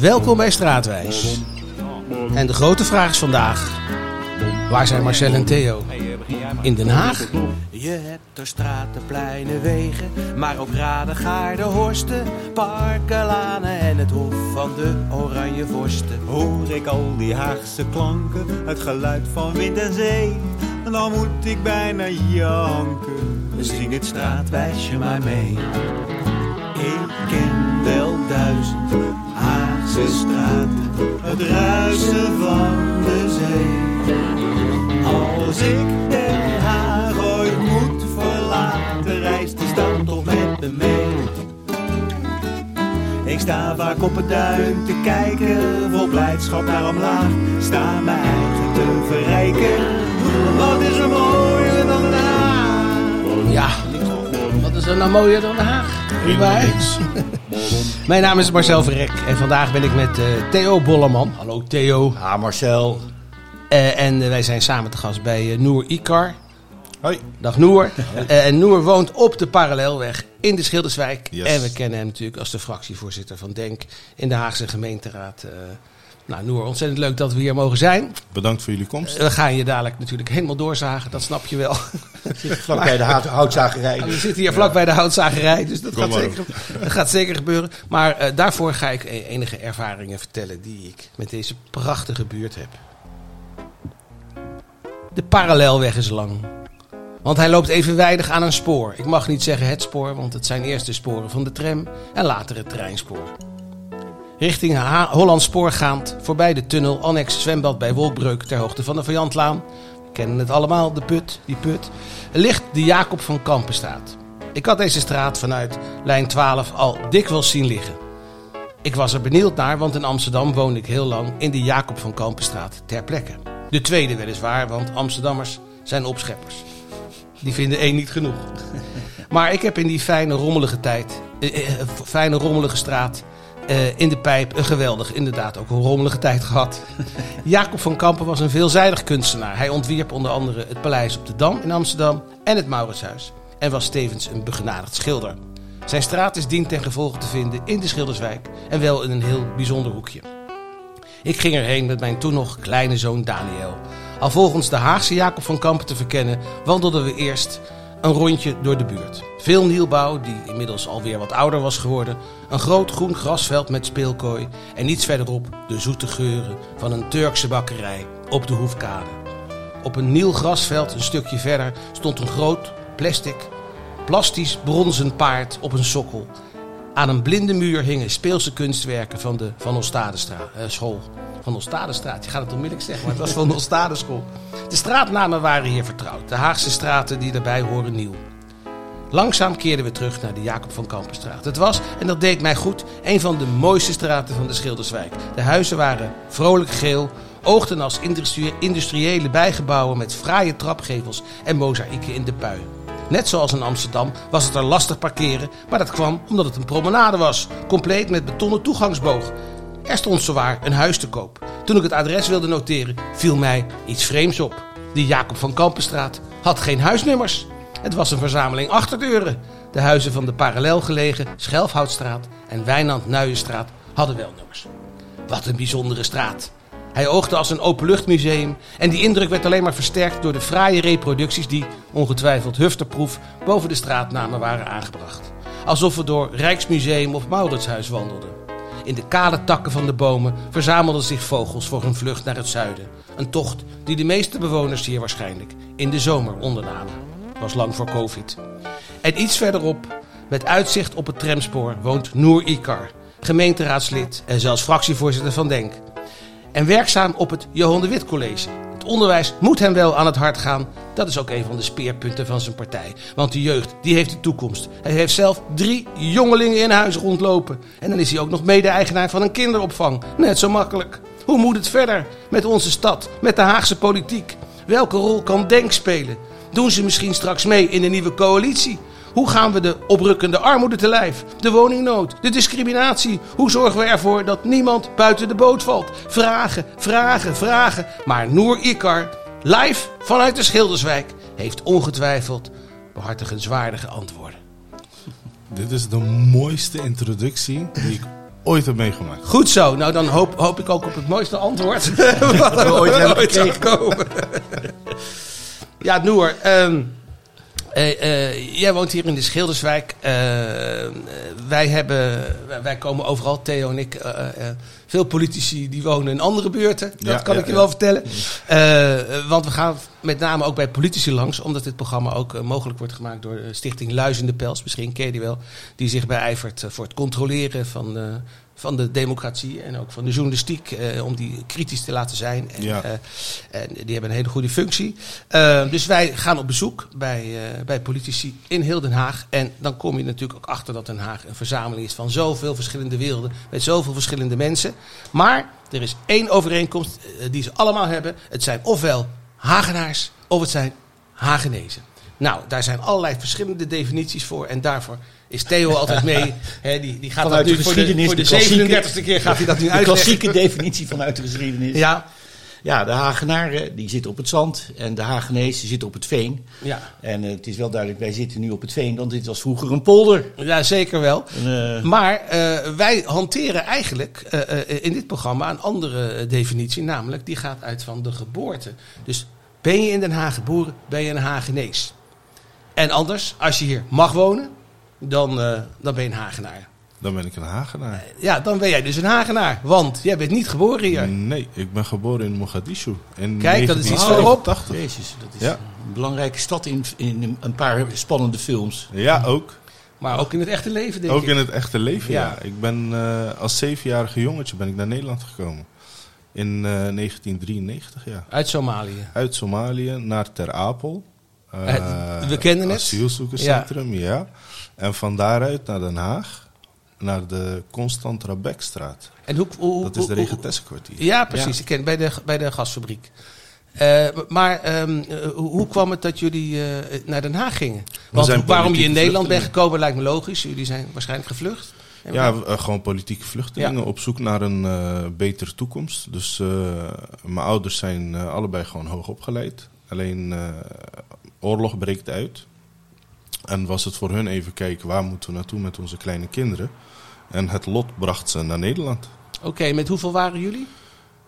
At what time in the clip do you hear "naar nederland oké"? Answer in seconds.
448.42-449.72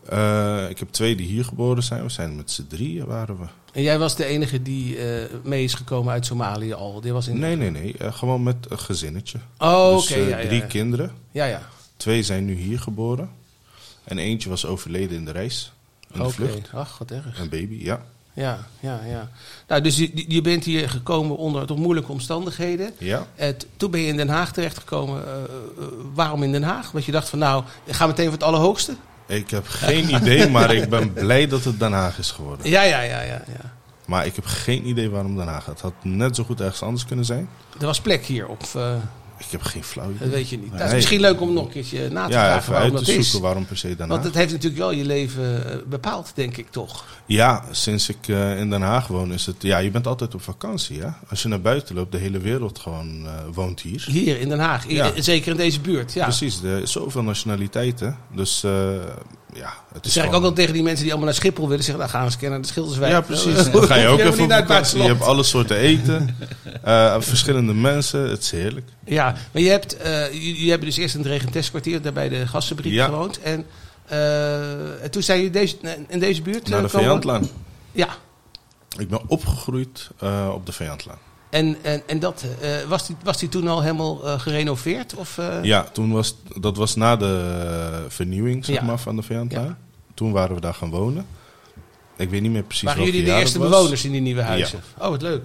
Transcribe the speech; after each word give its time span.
Eh, 0.09 0.71
ik 0.71 0.79
heb 0.79 0.89
twee 0.89 1.17
die 1.17 1.27
hier 1.27 1.45
geboren 1.45 1.83
zijn. 1.83 2.03
We 2.03 2.09
zijn 2.09 2.37
met 2.37 2.51
z'n 2.51 2.67
drieën 2.67 3.07
waren 3.07 3.39
we. 3.39 3.47
En 3.73 3.83
jij 3.83 3.99
was 3.99 4.17
de 4.17 4.25
enige 4.25 4.63
die 4.63 4.97
eh, 4.97 5.35
mee 5.45 5.65
is 5.65 5.75
gekomen 5.75 6.13
uit 6.13 6.27
Somalië 6.27 6.73
al. 6.73 7.01
Die 7.01 7.13
was 7.13 7.29
in... 7.29 7.39
Nee, 7.39 7.57
nee, 7.57 7.71
nee. 7.71 7.95
eh, 7.99 8.13
gewoon 8.13 8.43
met 8.43 8.57
een 8.69 8.79
gezinnetje. 8.79 9.39
Oh, 9.59 9.95
dus 9.97 10.11
oké. 10.11 10.21
eh, 10.21 10.29
ja, 10.29 10.39
ja, 10.39 10.47
drie 10.47 10.61
ja. 10.61 10.67
kinderen. 10.67 11.13
Ja, 11.31 11.45
ja. 11.45 11.63
Twee 11.97 12.23
zijn 12.23 12.45
nu 12.45 12.55
hier 12.55 12.81
geboren. 12.81 13.31
En 14.05 14.19
eentje 14.19 14.49
was 14.49 14.67
overleden 14.67 15.17
in 15.17 15.25
de 15.25 15.31
reis. 15.31 15.73
In 16.13 16.23
de 16.23 16.31
vlucht. 16.31 16.71
Ach, 16.75 16.99
wat 16.99 17.11
erg. 17.11 17.39
Een 17.39 17.49
baby, 17.49 17.85
ja. 17.85 18.05
Ja, 18.33 18.59
ja, 18.81 19.01
ja. 19.09 19.29
Nou, 19.69 19.81
dus 19.83 19.97
je, 19.97 20.25
je 20.29 20.41
bent 20.41 20.65
hier 20.65 20.89
gekomen 20.91 21.37
onder 21.37 21.67
toch 21.67 21.79
moeilijke 21.79 22.13
omstandigheden. 22.13 22.91
Ja. 22.99 23.27
T- 23.37 23.67
toen 23.77 23.91
ben 23.91 24.01
je 24.01 24.07
in 24.07 24.17
Den 24.17 24.29
Haag 24.29 24.53
terechtgekomen. 24.53 25.27
Eh, 25.27 25.33
eh, 25.43 25.85
waarom 26.15 26.43
in 26.43 26.53
Den 26.53 26.63
Haag? 26.63 26.91
Want 26.91 27.05
je 27.05 27.13
dacht 27.13 27.29
van 27.29 27.39
nou, 27.39 27.65
ik 27.85 27.93
ga 27.95 28.07
meteen 28.07 28.25
voor 28.25 28.35
het 28.35 28.43
allerhoogste. 28.43 28.95
Ik 29.27 29.51
heb 29.51 29.69
geen 29.69 30.15
idee, 30.21 30.49
maar 30.49 30.75
ik 30.75 30.89
ben 30.89 31.13
blij 31.13 31.47
dat 31.47 31.65
het 31.65 31.79
Den 31.79 31.93
Haag 31.93 32.19
is 32.19 32.31
geworden. 32.31 32.71
Ja, 32.71 32.83
ja, 32.83 33.01
ja, 33.01 33.21
ja. 33.21 33.43
ja. 33.47 33.73
Maar 34.07 34.27
ik 34.27 34.35
heb 34.35 34.45
geen 34.47 34.87
idee 34.89 35.11
waarom 35.11 35.37
Den 35.37 35.47
Haag. 35.47 35.67
Het 35.67 35.81
had 35.81 35.93
net 36.03 36.37
zo 36.37 36.45
goed 36.45 36.61
ergens 36.61 36.83
anders 36.83 37.05
kunnen 37.07 37.25
zijn. 37.25 37.49
Er 37.81 37.87
was 37.87 38.01
plek 38.01 38.25
hier, 38.25 38.47
of 38.49 38.75
eh, 38.75 38.95
Ik 39.39 39.47
heb 39.51 39.63
geen 39.63 39.85
flauw 39.85 40.07
idee. 40.11 40.19
dat 40.19 40.29
weet 40.29 40.49
je 40.49 40.59
niet. 40.59 40.71
Dat 40.71 40.81
is 40.81 40.87
Nee. 40.87 40.95
misschien 40.95 41.21
leuk 41.21 41.41
om 41.41 41.53
nog 41.53 41.65
een 41.65 41.71
keertje 41.71 42.09
na 42.11 42.27
te 42.27 42.33
Ja, 42.33 42.45
vragen 42.45 42.73
waarom 42.73 42.97
uit 42.97 43.07
dat 43.07 43.15
is. 43.17 43.25
zoeken 43.25 43.41
waarom 43.41 43.67
per 43.67 43.77
se 43.77 43.97
Den 43.97 44.09
Want 44.09 44.25
het 44.25 44.35
heeft 44.35 44.53
natuurlijk 44.53 44.81
wel 44.81 44.91
je 44.91 45.05
leven 45.05 45.63
bepaald, 45.89 46.33
denk 46.35 46.57
ik 46.57 46.71
toch. 46.71 47.05
Ja, 47.33 47.65
sinds 47.71 48.09
ik 48.09 48.29
eh, 48.29 48.59
in 48.59 48.71
Den 48.71 48.83
Haag 48.83 49.07
woon 49.07 49.33
is 49.33 49.47
het... 49.47 49.57
Ja, 49.61 49.79
je 49.79 49.91
bent 49.91 50.07
altijd 50.07 50.35
op 50.35 50.43
vakantie, 50.43 50.97
ja. 50.97 51.19
Als 51.29 51.43
je 51.43 51.49
naar 51.49 51.61
buiten 51.61 51.95
loopt, 51.95 52.13
de 52.13 52.19
hele 52.19 52.39
wereld 52.39 52.79
gewoon 52.79 53.27
eh, 53.27 53.33
woont 53.53 53.81
hier. 53.81 54.05
Hier 54.09 54.41
in 54.41 54.49
Den 54.49 54.59
Haag, 54.59 54.89
Ja. 54.89 55.11
zeker 55.17 55.51
in 55.51 55.57
deze 55.57 55.81
buurt. 55.81 56.13
Ja. 56.13 56.23
Precies, 56.25 56.63
er 56.63 56.89
zoveel 56.89 57.23
nationaliteiten. 57.23 58.17
Dus 58.35 58.63
eh, 58.65 58.71
ja, 59.55 59.73
het 59.93 60.07
is 60.07 60.13
zeg 60.13 60.25
ik 60.25 60.33
ook 60.33 60.43
al 60.45 60.53
tegen 60.53 60.73
die 60.73 60.83
mensen 60.83 61.03
die 61.03 61.11
allemaal 61.13 61.31
naar 61.31 61.39
Schiphol 61.41 61.69
willen. 61.69 61.85
Zeggen, 61.85 61.99
nou 61.99 62.11
gaan 62.11 62.21
we 62.21 62.25
eens 62.27 62.35
een 62.35 62.41
keer 62.41 62.51
naar 62.51 62.61
de 62.61 62.67
Schilderswijk. 62.67 63.13
Ja, 63.13 63.21
precies. 63.21 63.55
Dan 63.55 63.71
Dan 63.73 63.83
ga 63.83 63.95
je 63.95 64.07
ook 64.07 64.19
even 64.19 64.45
op 64.45 64.51
vakantie. 64.51 64.99
Je 65.03 65.09
hebt 65.09 65.23
alle 65.23 65.43
soorten 65.43 65.77
eten. 65.77 66.37
eh, 66.83 67.17
verschillende 67.21 67.75
mensen. 67.75 68.31
Het 68.31 68.43
is 68.43 68.51
heerlijk. 68.51 68.89
Ja, 69.05 69.35
maar 69.53 69.63
je 69.63 69.69
hebt, 69.69 69.97
eh 69.97 70.33
jullie 70.33 70.71
hebben 70.71 70.89
dus 70.89 70.97
eerst 70.97 71.15
in 71.15 71.21
het 71.21 71.29
Regenteskwartier, 71.29 72.03
daar 72.03 72.13
bij 72.13 72.29
de 72.29 72.47
gasfabriek 72.47 72.93
Ja. 72.93 73.05
gewoond. 73.05 73.41
En, 73.41 73.59
eh, 73.59 73.65
en 75.03 75.11
toen 75.11 75.23
zijn 75.23 75.39
jullie 75.39 75.53
deze, 75.53 75.77
in 76.09 76.19
deze 76.19 76.43
buurt 76.43 76.69
Naar 76.69 76.81
de 76.81 76.87
eh, 76.87 76.93
Vijandlaan. 76.93 77.49
Ja, 77.93 78.09
Ik 78.99 79.09
ben 79.09 79.21
opgegroeid 79.27 80.11
eh, 80.19 80.51
op 80.55 80.67
de 80.67 80.73
Vijandlaan. 80.73 81.19
en, 81.51 81.77
en, 81.83 82.03
en 82.07 82.19
dat, 82.19 82.45
eh, 82.61 82.71
was, 82.89 83.07
die, 83.07 83.17
was 83.25 83.39
die 83.39 83.49
toen 83.49 83.69
al 83.69 83.83
helemaal 83.83 84.27
eh, 84.27 84.41
gerenoveerd? 84.41 85.15
Of, 85.15 85.39
eh? 85.39 85.59
Ja, 85.63 85.85
toen 85.93 86.13
was, 86.13 86.37
dat 86.59 86.77
was 86.77 86.95
na 86.97 87.17
de 87.17 87.57
eh, 87.93 87.99
vernieuwing 88.09 88.65
zeg 88.65 88.77
Ja. 88.77 88.83
maar, 88.83 88.99
van 88.99 89.17
de 89.17 89.23
Vijandlaan. 89.23 89.65
Ja. 89.65 89.79
Toen 90.15 90.33
waren 90.33 90.55
we 90.55 90.61
daar 90.61 90.75
gaan 90.75 90.91
wonen. 90.91 91.27
Ik 92.17 92.31
weet 92.31 92.41
niet 92.43 92.51
meer 92.53 92.63
precies 92.63 92.85
Waren 92.85 93.05
jullie 93.05 93.25
de 93.25 93.33
eerste 93.35 93.59
bewoners 93.59 94.05
in 94.05 94.13
die 94.13 94.21
nieuwe 94.21 94.43
huizen? 94.43 94.81
Oh, 94.99 95.09
wat 95.09 95.23
leuk. 95.23 95.45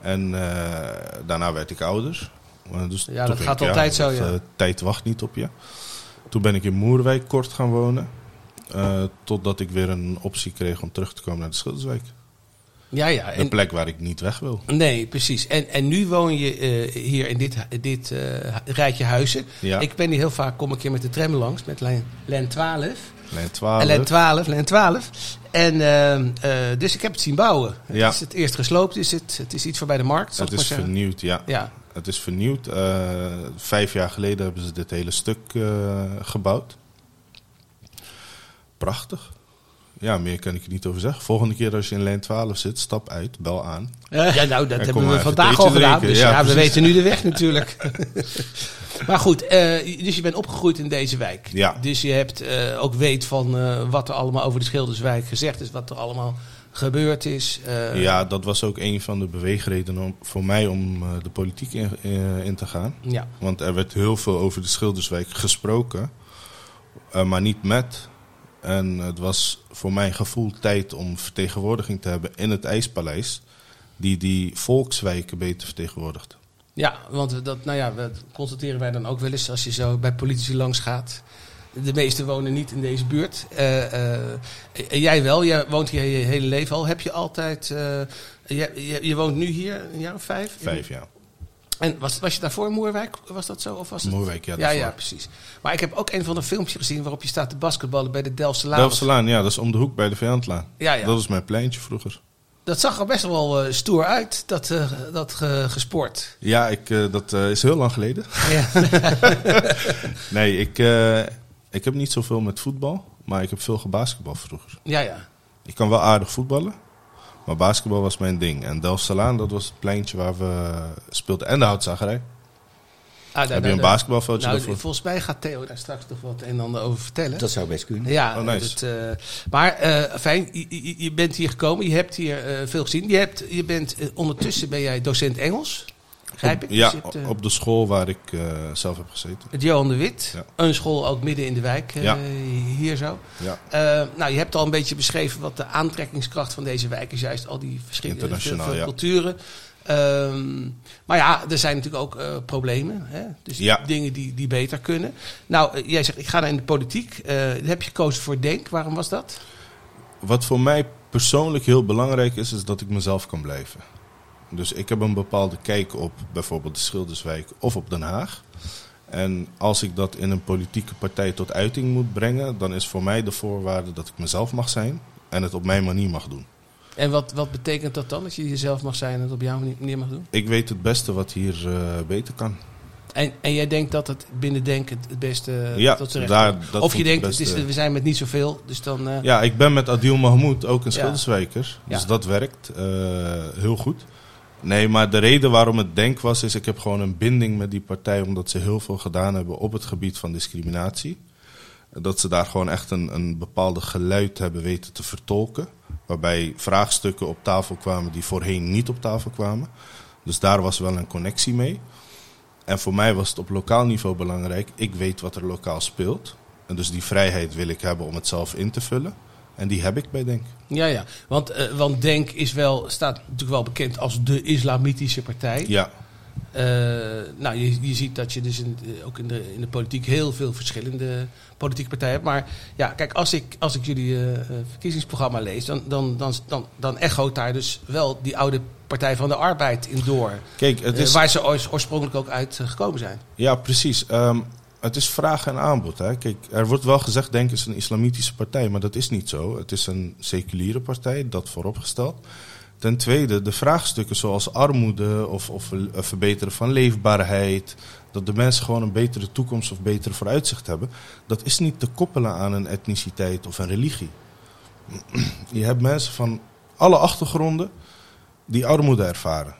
En 0.00 0.34
eh, 0.34 0.88
daarna 1.26 1.52
werd 1.52 1.70
ik 1.70 1.80
ouder. 1.80 2.30
Eh, 2.72 2.88
Dus 2.88 3.06
Ja, 3.10 3.26
dat 3.26 3.40
gaat 3.40 3.60
altijd 3.60 3.94
zo, 3.94 4.10
ja. 4.10 4.24
eh, 4.26 4.32
tijd 4.56 4.80
wacht 4.80 5.04
niet 5.04 5.22
op 5.22 5.34
je. 5.36 5.48
Toen 6.28 6.42
ben 6.42 6.54
ik 6.54 6.64
in 6.64 6.74
Moerwijk 6.74 7.28
kort 7.28 7.52
gaan 7.52 7.70
wonen. 7.70 8.08
eh, 8.74 9.02
totdat 9.24 9.60
ik 9.60 9.70
weer 9.70 9.88
een 9.88 10.18
optie 10.20 10.52
kreeg 10.52 10.82
om 10.82 10.92
terug 10.92 11.12
te 11.12 11.22
komen 11.22 11.40
naar 11.40 11.50
de 11.50 11.56
Schilderswijk. 11.56 12.02
Ja, 12.88 13.06
ja. 13.06 13.32
Een 13.32 13.38
En, 13.38 13.48
plek 13.48 13.70
waar 13.72 13.88
ik 13.88 14.00
niet 14.00 14.20
weg 14.20 14.38
wil. 14.38 14.60
nee, 14.66 15.06
precies. 15.06 15.46
En, 15.46 15.68
en 15.68 15.88
nu 15.88 16.06
woon 16.06 16.38
je 16.38 16.56
eh, 16.58 17.02
hier 17.02 17.28
in 17.28 17.38
dit, 17.38 17.56
dit 17.80 18.10
eh, 18.10 18.18
rijtje 18.64 19.04
huizen. 19.04 19.44
Ja. 19.60 19.80
Ik 19.80 19.94
ben 19.94 20.08
hier 20.10 20.18
heel 20.18 20.30
vaak, 20.30 20.58
kom 20.58 20.72
ik 20.72 20.82
hier 20.82 20.90
met 20.90 21.02
de 21.02 21.08
tram 21.10 21.34
langs, 21.34 21.64
met 21.64 21.80
lijn, 21.80 22.04
lijn 22.24 22.48
12. 22.48 22.88
Lijn 23.28 23.50
12. 23.50 23.80
En 23.80 23.86
lijn 23.86 24.04
12, 24.04 24.46
lijn 24.46 24.64
12. 24.64 25.10
En, 25.50 25.80
ehm, 25.80 26.28
eh, 26.40 26.50
dus 26.78 26.94
ik 26.94 27.02
heb 27.02 27.12
het 27.12 27.20
zien 27.20 27.34
bouwen. 27.34 27.74
Ja. 27.92 28.04
Het 28.06 28.14
is 28.14 28.20
het 28.20 28.32
eerst 28.32 28.54
gesloopt, 28.54 28.96
is 28.96 29.10
het, 29.10 29.38
het 29.42 29.54
is 29.54 29.66
iets 29.66 29.78
voor 29.78 29.86
bij 29.86 29.96
de 29.96 30.02
markt, 30.02 30.38
Het 30.38 30.52
is 30.52 30.66
zeggen. 30.66 30.84
vernieuwd, 30.86 31.20
ja. 31.20 31.42
Ja, 31.46 31.72
Het 31.92 32.06
is 32.08 32.18
vernieuwd. 32.20 32.66
Eh, 32.66 33.06
vijf 33.56 33.92
jaar 33.92 34.10
geleden 34.10 34.44
hebben 34.44 34.64
ze 34.64 34.72
dit 34.72 34.90
hele 34.90 35.10
stuk 35.10 35.38
eh, 35.54 35.62
gebouwd. 36.22 36.76
Prachtig. 38.78 39.32
Ja, 40.00 40.18
meer 40.18 40.38
kan 40.38 40.54
ik 40.54 40.64
er 40.64 40.70
niet 40.70 40.86
over 40.86 41.00
zeggen. 41.00 41.22
Volgende 41.22 41.54
keer 41.54 41.74
als 41.74 41.88
je 41.88 41.94
in 41.94 42.02
lijn 42.02 42.20
12 42.20 42.56
zit, 42.58 42.78
stap 42.78 43.10
uit, 43.10 43.38
bel 43.38 43.64
aan. 43.64 43.94
ja 44.10 44.44
nou, 44.44 44.66
dat 44.66 44.84
hebben 44.84 45.08
we 45.08 45.20
vandaag 45.20 45.58
al 45.58 45.70
gedaan. 45.70 45.98
drinken. 45.98 46.08
Dus 46.08 46.18
Ja, 46.18 46.30
ja, 46.30 46.44
we 46.44 46.54
weten 46.54 46.82
nu 46.82 46.92
de 46.92 47.02
weg 47.02 47.24
natuurlijk. 47.24 47.76
Maar 49.06 49.18
goed, 49.18 49.46
eh, 49.46 50.04
dus 50.04 50.16
je 50.16 50.22
bent 50.22 50.34
opgegroeid 50.34 50.78
in 50.78 50.88
deze 50.88 51.16
wijk. 51.16 51.48
Ja. 51.52 51.76
Dus 51.80 52.00
je 52.00 52.12
hebt 52.12 52.40
eh, 52.40 52.82
ook 52.82 52.94
weet 52.94 53.24
van 53.24 53.58
eh, 53.58 53.90
wat 53.90 54.08
er 54.08 54.14
allemaal 54.14 54.44
over 54.44 54.60
de 54.60 54.66
Schilderswijk 54.66 55.26
gezegd 55.26 55.60
is, 55.60 55.70
wat 55.70 55.90
er 55.90 55.96
allemaal 55.96 56.36
gebeurd 56.70 57.24
is. 57.24 57.60
Ja, 57.94 58.24
dat 58.24 58.44
was 58.44 58.64
ook 58.64 58.78
een 58.78 59.00
van 59.00 59.18
de 59.18 59.26
beweegredenen 59.26 60.02
om, 60.02 60.16
voor 60.22 60.44
mij 60.44 60.66
om 60.66 61.04
de 61.22 61.30
politiek 61.30 61.72
in, 61.72 61.90
in 62.44 62.54
te 62.54 62.66
gaan. 62.66 62.94
ja. 63.00 63.28
Want 63.40 63.60
er 63.60 63.74
werd 63.74 63.92
heel 63.92 64.16
veel 64.16 64.38
over 64.38 64.62
de 64.62 64.68
Schilderswijk 64.68 65.28
gesproken, 65.30 66.10
maar 67.24 67.40
niet 67.40 67.62
met. 67.62 68.08
En 68.60 68.98
het 68.98 69.18
was 69.18 69.62
voor 69.70 69.92
mijn 69.92 70.14
gevoel 70.14 70.52
tijd 70.60 70.94
om 70.94 71.18
vertegenwoordiging 71.18 72.02
te 72.02 72.08
hebben 72.08 72.30
in 72.34 72.50
het 72.50 72.64
IJspaleis, 72.64 73.42
die 73.96 74.16
die 74.16 74.50
volkswijken 74.54 75.38
beter 75.38 75.66
vertegenwoordigt. 75.66 76.37
Ja, 76.78 76.98
want 77.10 77.44
dat, 77.44 77.64
nou 77.64 77.78
ja, 77.78 77.90
dat 77.90 78.10
constateren 78.32 78.80
wij 78.80 78.90
dan 78.90 79.06
ook 79.06 79.20
wel 79.20 79.30
eens 79.30 79.50
als 79.50 79.64
je 79.64 79.72
zo 79.72 79.96
bij 79.96 80.12
politici 80.12 80.56
langs 80.56 80.78
gaat. 80.80 81.22
De 81.72 81.92
meesten 81.94 82.26
wonen 82.26 82.52
niet 82.52 82.70
in 82.70 82.80
deze 82.80 83.04
buurt. 83.04 83.46
Eh, 83.54 84.14
eh, 84.14 84.20
jij 84.90 85.22
wel, 85.22 85.44
jij 85.44 85.66
woont 85.68 85.90
hier 85.90 86.04
je 86.04 86.24
hele 86.24 86.46
leven 86.46 86.76
al. 86.76 86.86
Heb 86.86 87.00
je 87.00 87.12
altijd. 87.12 87.70
eh, 87.70 88.00
je, 88.46 88.72
je, 88.74 88.98
je 89.02 89.14
woont 89.14 89.36
nu 89.36 89.46
hier 89.46 89.84
een 89.92 90.00
jaar 90.00 90.14
of 90.14 90.22
vijf? 90.22 90.56
Vijf 90.60 90.88
jaar. 90.88 91.06
En 91.78 91.98
was, 91.98 92.18
was 92.18 92.34
je 92.34 92.40
daarvoor 92.40 92.66
in 92.66 92.72
Moerwijk? 92.72 93.16
Was 93.26 93.46
dat 93.46 93.62
zo? 93.62 93.74
Of 93.74 93.88
was 93.88 94.02
het... 94.02 94.12
Moerwijk, 94.12 94.44
ja, 94.46 94.52
Ja, 94.52 94.58
daarvoor. 94.58 94.80
ja, 94.80 94.90
precies. 94.90 95.28
Maar 95.60 95.72
ik 95.72 95.80
heb 95.80 95.92
ook 95.92 96.10
een 96.10 96.24
van 96.24 96.34
de 96.34 96.42
filmpjes 96.42 96.76
gezien 96.76 97.02
waarop 97.02 97.22
je 97.22 97.28
staat 97.28 97.50
te 97.50 97.56
basketballen 97.56 98.10
bij 98.10 98.22
de 98.22 98.34
Delftse 98.34 98.68
Laan. 98.68 98.78
Delftselaan, 98.78 99.26
ja, 99.26 99.42
dat 99.42 99.50
is 99.50 99.58
om 99.58 99.72
de 99.72 99.78
hoek 99.78 99.94
bij 99.94 100.08
de 100.08 100.16
Vijandlaan. 100.16 100.66
Ja, 100.78 100.92
ja. 100.92 101.04
Dat 101.06 101.14
was 101.14 101.26
mijn 101.26 101.44
pleintje 101.44 101.80
vroeger. 101.80 102.20
Dat 102.68 102.80
zag 102.80 102.98
er 102.98 103.06
best 103.06 103.22
wel 103.22 103.62
eh, 103.64 103.72
stoer 103.72 104.04
uit, 104.04 104.42
dat, 104.46 104.70
eh, 104.70 104.90
dat 105.12 105.32
ge- 105.34 105.66
gesport. 105.68 106.36
Ja, 106.40 106.68
ik, 106.68 106.90
eh, 106.90 107.04
dat 107.10 107.32
is 107.32 107.62
heel 107.62 107.76
lang 107.76 107.92
geleden. 107.92 108.24
Ja. 108.50 108.68
Nee, 110.30 110.58
ik, 110.58 110.78
ik 111.70 111.84
heb 111.84 111.94
niet 111.94 112.12
zoveel 112.12 112.40
met 112.40 112.60
voetbal, 112.60 113.04
maar 113.24 113.42
ik 113.42 113.50
heb 113.50 113.60
veel 113.60 113.78
gebasketbal 113.78 114.34
vroeger. 114.34 114.78
ja, 114.82 115.00
ja. 115.00 115.16
Ik 115.64 115.74
kan 115.74 115.88
wel 115.88 116.00
aardig 116.00 116.30
voetballen, 116.30 116.74
maar 117.46 117.56
basketbal 117.56 118.00
was 118.00 118.18
mijn 118.18 118.38
ding. 118.38 118.64
En 118.64 118.80
Delftselaan, 118.80 119.36
dat 119.36 119.50
was 119.50 119.64
het 119.64 119.78
pleintje 119.78 120.16
waar 120.16 120.36
we 120.38 120.72
speelden. 121.10 121.46
En 121.48 121.58
de 121.58 121.64
houtzagerij. 121.64 122.22
Ah, 123.42 123.44
daar- 123.44 123.56
heb 123.56 123.64
je 123.64 123.70
een 123.70 123.80
basketbalveldje 123.80 124.46
Nou, 124.46 124.58
daarvoor? 124.58 124.78
volgens 124.78 125.02
mij 125.02 125.20
gaat 125.20 125.40
Theo 125.40 125.66
daar 125.66 125.78
straks 125.78 126.04
nog 126.08 126.20
wat 126.20 126.42
een 126.42 126.48
en 126.48 126.60
ander 126.60 126.80
over 126.80 126.98
vertellen. 126.98 127.38
Dat 127.38 127.50
zou 127.50 127.66
best 127.68 127.84
kunnen. 127.84 128.12
Ja, 128.12 128.38
Oh, 128.38 128.44
nice. 128.44 128.68
dat, 128.68 128.82
eh, 128.82 129.24
maar 129.50 129.72
eh, 129.74 130.18
fijn, 130.20 130.48
je, 130.98 131.12
bent 131.12 131.36
hier 131.36 131.48
gekomen, 131.50 131.86
je 131.88 131.94
hebt 131.94 132.14
hier 132.14 132.46
eh, 132.60 132.66
veel 132.66 132.82
gezien. 132.82 133.08
Je, 133.08 133.16
hebt, 133.16 133.44
je 133.48 133.64
bent, 133.64 133.96
ondertussen 134.14 134.68
ben 134.68 134.80
jij 134.80 135.00
docent 135.00 135.38
Engels, 135.38 135.84
begrijp 136.32 136.62
ik? 136.64 136.70
ja, 136.70 136.90
Dus 136.90 137.00
hebt, 137.12 137.28
op 137.28 137.42
de 137.42 137.50
school 137.50 137.86
waar 137.86 138.08
ik 138.08 138.18
eh, 138.32 138.40
zelf 138.72 138.96
heb 138.96 139.06
gezeten. 139.10 139.38
het 139.50 139.62
Johan 139.62 139.88
de 139.88 139.96
Wit, 139.96 140.30
Ja. 140.34 140.44
een 140.56 140.74
school 140.74 141.06
ook 141.06 141.22
midden 141.22 141.46
in 141.46 141.54
de 141.54 141.60
wijk, 141.60 141.92
eh, 141.94 142.02
Ja. 142.02 142.16
hier 142.78 142.96
zo. 142.96 143.18
Ja, 143.36 143.58
Eh, 143.70 144.06
nou, 144.16 144.30
je 144.32 144.38
hebt 144.38 144.54
al 144.54 144.64
een 144.64 144.70
beetje 144.70 144.94
beschreven 144.94 145.40
wat 145.40 145.56
de 145.56 145.66
aantrekkingskracht 145.66 146.54
van 146.54 146.64
deze 146.64 146.88
wijk 146.88 147.12
is. 147.12 147.20
Juist 147.20 147.46
al 147.46 147.58
die 147.58 147.80
verschillende 147.86 148.28
ja. 148.74 148.84
Ehm, 149.88 150.60
maar 151.04 151.16
ja, 151.16 151.44
er 151.50 151.58
zijn 151.58 151.76
natuurlijk 151.76 152.02
ook 152.02 152.16
eh, 152.16 152.36
problemen. 152.46 153.06
Hè? 153.06 153.22
Dus 153.42 153.58
Ja. 153.58 153.80
dingen 153.86 154.12
die, 154.12 154.34
die 154.34 154.46
beter 154.46 154.78
kunnen. 154.78 155.12
Nou, 155.46 155.76
eh, 155.76 155.88
jij 155.88 156.02
zegt, 156.02 156.18
ik 156.18 156.26
ga 156.26 156.40
naar 156.40 156.48
in 156.48 156.56
de 156.56 156.62
politiek. 156.62 157.18
Eh, 157.18 157.36
heb 157.64 157.82
je 157.82 157.88
gekozen 157.88 158.22
voor 158.22 158.40
Denk. 158.40 158.68
Waarom 158.68 158.94
was 158.94 159.08
dat? 159.08 159.40
Wat 160.18 160.44
voor 160.44 160.60
mij 160.60 160.86
persoonlijk 161.10 161.64
heel 161.64 161.84
belangrijk 161.84 162.36
is, 162.36 162.52
is 162.52 162.64
dat 162.64 162.80
ik 162.80 162.88
mezelf 162.88 163.26
kan 163.26 163.40
blijven. 163.42 163.80
Dus 164.50 164.72
ik 164.72 164.88
heb 164.88 165.00
een 165.00 165.14
bepaalde 165.14 165.56
kijk 165.62 165.94
op 165.94 166.12
bijvoorbeeld 166.32 166.74
de 166.74 166.80
Schilderswijk 166.80 167.48
of 167.58 167.76
op 167.76 167.90
Den 167.90 168.02
Haag. 168.02 168.42
En 169.04 169.46
als 169.58 169.82
ik 169.82 169.96
dat 169.96 170.16
in 170.16 170.30
een 170.30 170.44
politieke 170.44 170.94
partij 170.94 171.32
tot 171.32 171.52
uiting 171.52 171.92
moet 171.92 172.12
brengen, 172.12 172.58
dan 172.58 172.74
is 172.74 172.88
voor 172.88 173.02
mij 173.02 173.22
de 173.22 173.32
voorwaarde 173.32 173.92
dat 173.92 174.08
ik 174.08 174.14
mezelf 174.16 174.52
mag 174.52 174.68
zijn 174.68 175.00
en 175.28 175.42
het 175.42 175.54
op 175.54 175.64
mijn 175.64 175.84
manier 175.84 176.10
mag 176.10 176.28
doen. 176.28 176.46
En 176.98 177.10
wat, 177.10 177.32
wat 177.32 177.50
betekent 177.50 177.94
dat 177.94 178.08
dan? 178.08 178.22
Dat 178.22 178.34
je 178.34 178.48
jezelf 178.48 178.82
mag 178.82 178.96
zijn 178.96 179.14
en 179.14 179.20
het 179.20 179.32
op 179.32 179.40
jouw 179.42 179.58
manier- 179.58 179.98
mag 179.98 180.08
doen? 180.08 180.26
Ik 180.30 180.48
weet 180.48 180.68
het 180.68 180.82
beste 180.82 181.12
wat 181.12 181.32
hier 181.32 181.68
eh, 181.68 181.76
beter 182.06 182.34
kan. 182.34 182.56
En, 183.12 183.32
en 183.40 183.54
jij 183.54 183.66
denkt 183.66 183.92
dat 183.92 184.06
het 184.06 184.26
binnen 184.38 184.64
Denk 184.64 184.88
het, 184.88 185.18
beste 185.18 185.72
Ja, 185.76 185.94
tot 185.94 186.10
z'n 186.10 186.18
recht 186.18 186.28
daar- 186.30 186.58
dat 186.72 186.82
Of 186.82 186.96
je 186.96 187.04
denkt, 187.04 187.24
het 187.24 187.32
het 187.32 187.40
is, 187.46 187.52
beste. 187.52 187.66
we 187.66 187.72
zijn 187.72 187.92
met 187.92 188.02
niet 188.02 188.16
zoveel, 188.16 188.60
dus 188.66 188.82
dan... 188.82 189.08
eh, 189.08 189.22
Ja, 189.22 189.42
ik 189.42 189.56
ben 189.56 189.72
met 189.72 189.88
Adil 189.88 190.16
Mahmoud 190.16 190.66
ook 190.66 190.78
een 190.84 190.90
Ja. 190.90 190.96
Schilderswijker. 190.98 191.80
Dus 191.88 192.00
Ja. 192.00 192.06
dat 192.06 192.24
werkt 192.24 192.68
eh, 192.76 192.82
heel 193.56 193.76
goed. 193.76 194.04
Nee, 194.60 194.88
maar 194.88 195.10
de 195.10 195.18
reden 195.18 195.50
waarom 195.50 195.78
het 195.78 195.96
denk 195.96 196.20
was, 196.20 196.42
is 196.42 196.54
ik 196.54 196.64
heb 196.64 196.78
gewoon 196.78 197.00
een 197.00 197.16
binding 197.18 197.58
met 197.58 197.70
die 197.70 197.80
partij, 197.80 198.20
omdat 198.20 198.50
ze 198.50 198.58
heel 198.58 198.80
veel 198.80 198.98
gedaan 198.98 199.34
hebben 199.34 199.58
op 199.58 199.72
het 199.72 199.84
gebied 199.84 200.18
van 200.18 200.32
discriminatie. 200.32 201.16
Dat 201.92 202.20
ze 202.20 202.28
daar 202.28 202.46
gewoon 202.46 202.68
echt 202.68 202.90
een, 202.90 203.14
een 203.14 203.38
bepaalde 203.38 203.80
geluid 203.80 204.38
hebben 204.38 204.62
weten 204.62 204.92
te 204.92 205.02
vertolken. 205.02 205.68
Waarbij 206.08 206.52
vraagstukken 206.56 207.26
op 207.26 207.38
tafel 207.42 207.76
kwamen 207.76 208.12
die 208.12 208.24
voorheen 208.24 208.70
niet 208.70 208.88
op 208.88 209.00
tafel 209.00 209.30
kwamen. 209.30 209.68
Dus 210.22 210.38
daar 210.38 210.62
was 210.62 210.78
wel 210.78 210.96
een 210.96 211.06
connectie 211.06 211.54
mee. 211.54 211.80
En 212.64 212.78
voor 212.78 212.94
mij 212.94 213.14
was 213.14 213.28
het 213.28 213.38
op 213.38 213.48
lokaal 213.48 213.86
niveau 213.86 214.16
belangrijk. 214.16 214.68
Ik 214.74 214.94
weet 214.94 215.20
wat 215.20 215.36
er 215.36 215.46
lokaal 215.46 215.80
speelt. 215.80 216.36
En 216.66 216.76
dus 216.76 216.90
die 216.90 217.02
vrijheid 217.02 217.54
wil 217.54 217.68
ik 217.68 217.80
hebben 217.80 218.06
om 218.06 218.14
het 218.14 218.26
zelf 218.26 218.54
in 218.54 218.70
te 218.70 218.80
vullen. 218.80 219.14
En 219.54 219.68
die 219.68 219.82
heb 219.82 219.96
ik 219.96 220.10
bij 220.10 220.24
Denk. 220.24 220.42
Ja, 220.66 220.86
ja. 220.86 221.04
Want, 221.28 221.50
eh, 221.50 221.76
want 221.76 222.02
Denk 222.02 222.30
is 222.30 222.52
wel, 222.52 222.84
staat 222.88 223.16
natuurlijk 223.16 223.50
wel 223.50 223.62
bekend 223.62 223.98
als 223.98 224.22
de 224.22 224.42
islamitische 224.42 225.22
partij. 225.22 225.64
Ja, 225.68 225.90
Eh, 226.50 226.64
nou, 227.36 227.56
je, 227.56 227.80
je 227.80 227.94
ziet 227.94 228.16
dat 228.16 228.32
je 228.32 228.40
dus 228.40 228.58
in, 228.58 228.78
eh, 228.84 229.06
ook 229.06 229.18
in 229.18 229.26
de, 229.26 229.54
in 229.54 229.60
de 229.60 229.66
politiek 229.66 230.06
heel 230.06 230.32
veel 230.32 230.52
verschillende 230.52 231.26
politieke 231.56 231.90
partijen 231.90 232.14
hebt. 232.14 232.26
Maar 232.26 232.48
ja, 232.76 232.88
kijk, 232.88 233.12
als 233.12 233.32
ik, 233.32 233.56
als 233.58 233.76
ik 233.76 233.84
jullie 233.84 234.24
eh, 234.24 234.40
verkiezingsprogramma 234.70 235.40
lees, 235.40 235.64
dan, 235.64 235.82
dan, 235.86 236.16
dan, 236.16 236.34
dan, 236.46 236.66
dan 236.76 236.98
echoot 236.98 237.34
daar 237.34 237.52
dus 237.52 237.80
wel 237.86 238.18
die 238.22 238.38
oude 238.38 238.60
Partij 238.86 239.16
van 239.16 239.28
de 239.28 239.34
Arbeid 239.34 239.86
in 239.86 240.02
door. 240.04 240.32
kijk, 240.56 240.80
het 240.80 240.98
is, 240.98 241.12
waar 241.12 241.28
ze 241.28 241.44
oors- 241.44 241.72
oorspronkelijk 241.72 242.16
ook 242.16 242.28
uit 242.28 242.60
gekomen 242.64 242.98
zijn. 242.98 243.20
ja 243.34 243.54
precies. 243.54 244.06
Ehm, 244.06 244.40
het 244.80 244.96
is 244.96 245.08
vraag 245.08 245.46
en 245.46 245.58
aanbod. 245.58 245.98
Hè. 245.98 246.16
Kijk, 246.16 246.36
er 246.50 246.66
wordt 246.66 246.84
wel 246.84 246.98
gezegd, 246.98 247.32
Denk 247.32 247.50
is 247.50 247.66
een 247.66 247.74
islamitische 247.74 248.34
partij, 248.34 248.68
maar 248.68 248.80
dat 248.80 248.94
is 248.94 249.10
niet 249.10 249.28
zo. 249.28 249.58
Het 249.58 249.72
is 249.72 249.86
een 249.86 250.14
seculiere 250.18 250.80
partij, 250.80 251.28
dat 251.28 251.48
vooropgesteld. 251.48 252.26
Ten 252.78 252.96
tweede, 252.96 253.42
de 253.42 253.52
vraagstukken 253.52 254.16
zoals 254.16 254.52
armoede 254.52 255.26
of, 255.26 255.50
of 255.50 255.72
verbeteren 255.92 256.52
van 256.52 256.72
leefbaarheid, 256.72 257.76
dat 258.10 258.26
de 258.26 258.32
mensen 258.32 258.64
gewoon 258.64 258.82
een 258.82 258.92
betere 258.92 259.32
toekomst 259.32 259.72
of 259.72 259.80
betere 259.80 260.14
vooruitzicht 260.14 260.66
hebben, 260.66 260.90
dat 261.26 261.44
is 261.44 261.58
niet 261.58 261.80
te 261.80 261.86
koppelen 261.86 262.34
aan 262.34 262.52
een 262.52 262.66
etniciteit 262.66 263.46
of 263.46 263.58
een 263.58 263.66
religie. 263.66 264.10
Je 265.52 265.64
hebt 265.64 265.80
mensen 265.80 266.12
van 266.12 266.40
alle 266.76 266.96
achtergronden 266.96 267.70
die 268.44 268.66
armoede 268.66 269.04
ervaren. 269.04 269.54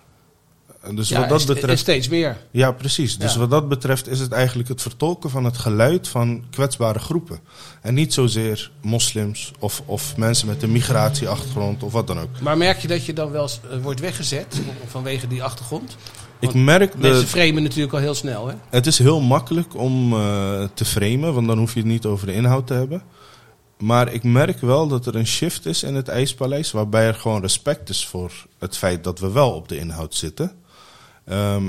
En 0.80 0.96
Dus 0.96 1.08
ja, 1.08 1.20
wat 1.20 1.28
dat 1.28 1.46
betreft. 1.46 1.80
steeds 1.80 2.08
meer. 2.08 2.36
Ja, 2.50 2.72
precies. 2.72 3.18
Dus 3.18 3.32
Ja. 3.32 3.38
wat 3.38 3.50
dat 3.50 3.68
betreft 3.68 4.08
is 4.08 4.20
het 4.20 4.32
eigenlijk 4.32 4.68
het 4.68 4.82
vertolken 4.82 5.30
van 5.30 5.44
het 5.44 5.56
geluid 5.58 6.08
van 6.08 6.44
kwetsbare 6.50 6.98
groepen. 6.98 7.40
En 7.82 7.94
niet 7.94 8.14
zozeer 8.14 8.70
moslims 8.82 9.52
of, 9.58 9.82
of 9.86 10.16
mensen 10.16 10.46
met 10.46 10.62
een 10.62 10.72
migratieachtergrond 10.72 11.82
of 11.82 11.92
wat 11.92 12.06
dan 12.06 12.18
ook. 12.18 12.40
Maar 12.40 12.56
merk 12.56 12.78
je 12.78 12.88
dat 12.88 13.04
je 13.04 13.12
dan 13.12 13.30
wel 13.30 13.48
eh, 13.70 13.78
wordt 13.82 14.00
weggezet 14.00 14.60
vanwege 14.86 15.26
die 15.26 15.42
achtergrond? 15.42 15.96
Ik 16.40 16.54
merk 16.54 16.98
Mensen 16.98 17.20
de, 17.20 17.26
framen 17.26 17.62
natuurlijk 17.62 17.92
al 17.92 17.98
heel 18.00 18.14
snel, 18.14 18.46
hè? 18.46 18.54
het 18.70 18.86
is 18.86 18.98
heel 18.98 19.20
makkelijk 19.20 19.76
om 19.76 20.12
eh, 20.12 20.62
te 20.74 20.84
framen, 20.84 21.34
want 21.34 21.46
dan 21.46 21.58
hoef 21.58 21.74
je 21.74 21.80
het 21.80 21.88
niet 21.88 22.04
over 22.06 22.26
de 22.26 22.32
inhoud 22.34 22.66
te 22.66 22.74
hebben. 22.74 23.02
Maar 23.78 24.12
ik 24.12 24.22
merk 24.24 24.60
wel 24.60 24.88
dat 24.88 25.06
er 25.06 25.16
een 25.16 25.26
shift 25.26 25.66
is 25.66 25.82
in 25.82 25.94
het 25.94 26.08
IJspaleis, 26.08 26.70
waarbij 26.70 27.06
er 27.06 27.14
gewoon 27.14 27.40
respect 27.40 27.88
is 27.88 28.06
voor 28.06 28.32
het 28.58 28.76
feit 28.76 29.04
dat 29.04 29.18
we 29.18 29.30
wel 29.32 29.50
op 29.50 29.68
de 29.68 29.78
inhoud 29.78 30.14
zitten. 30.14 30.52
Ehm, 31.28 31.64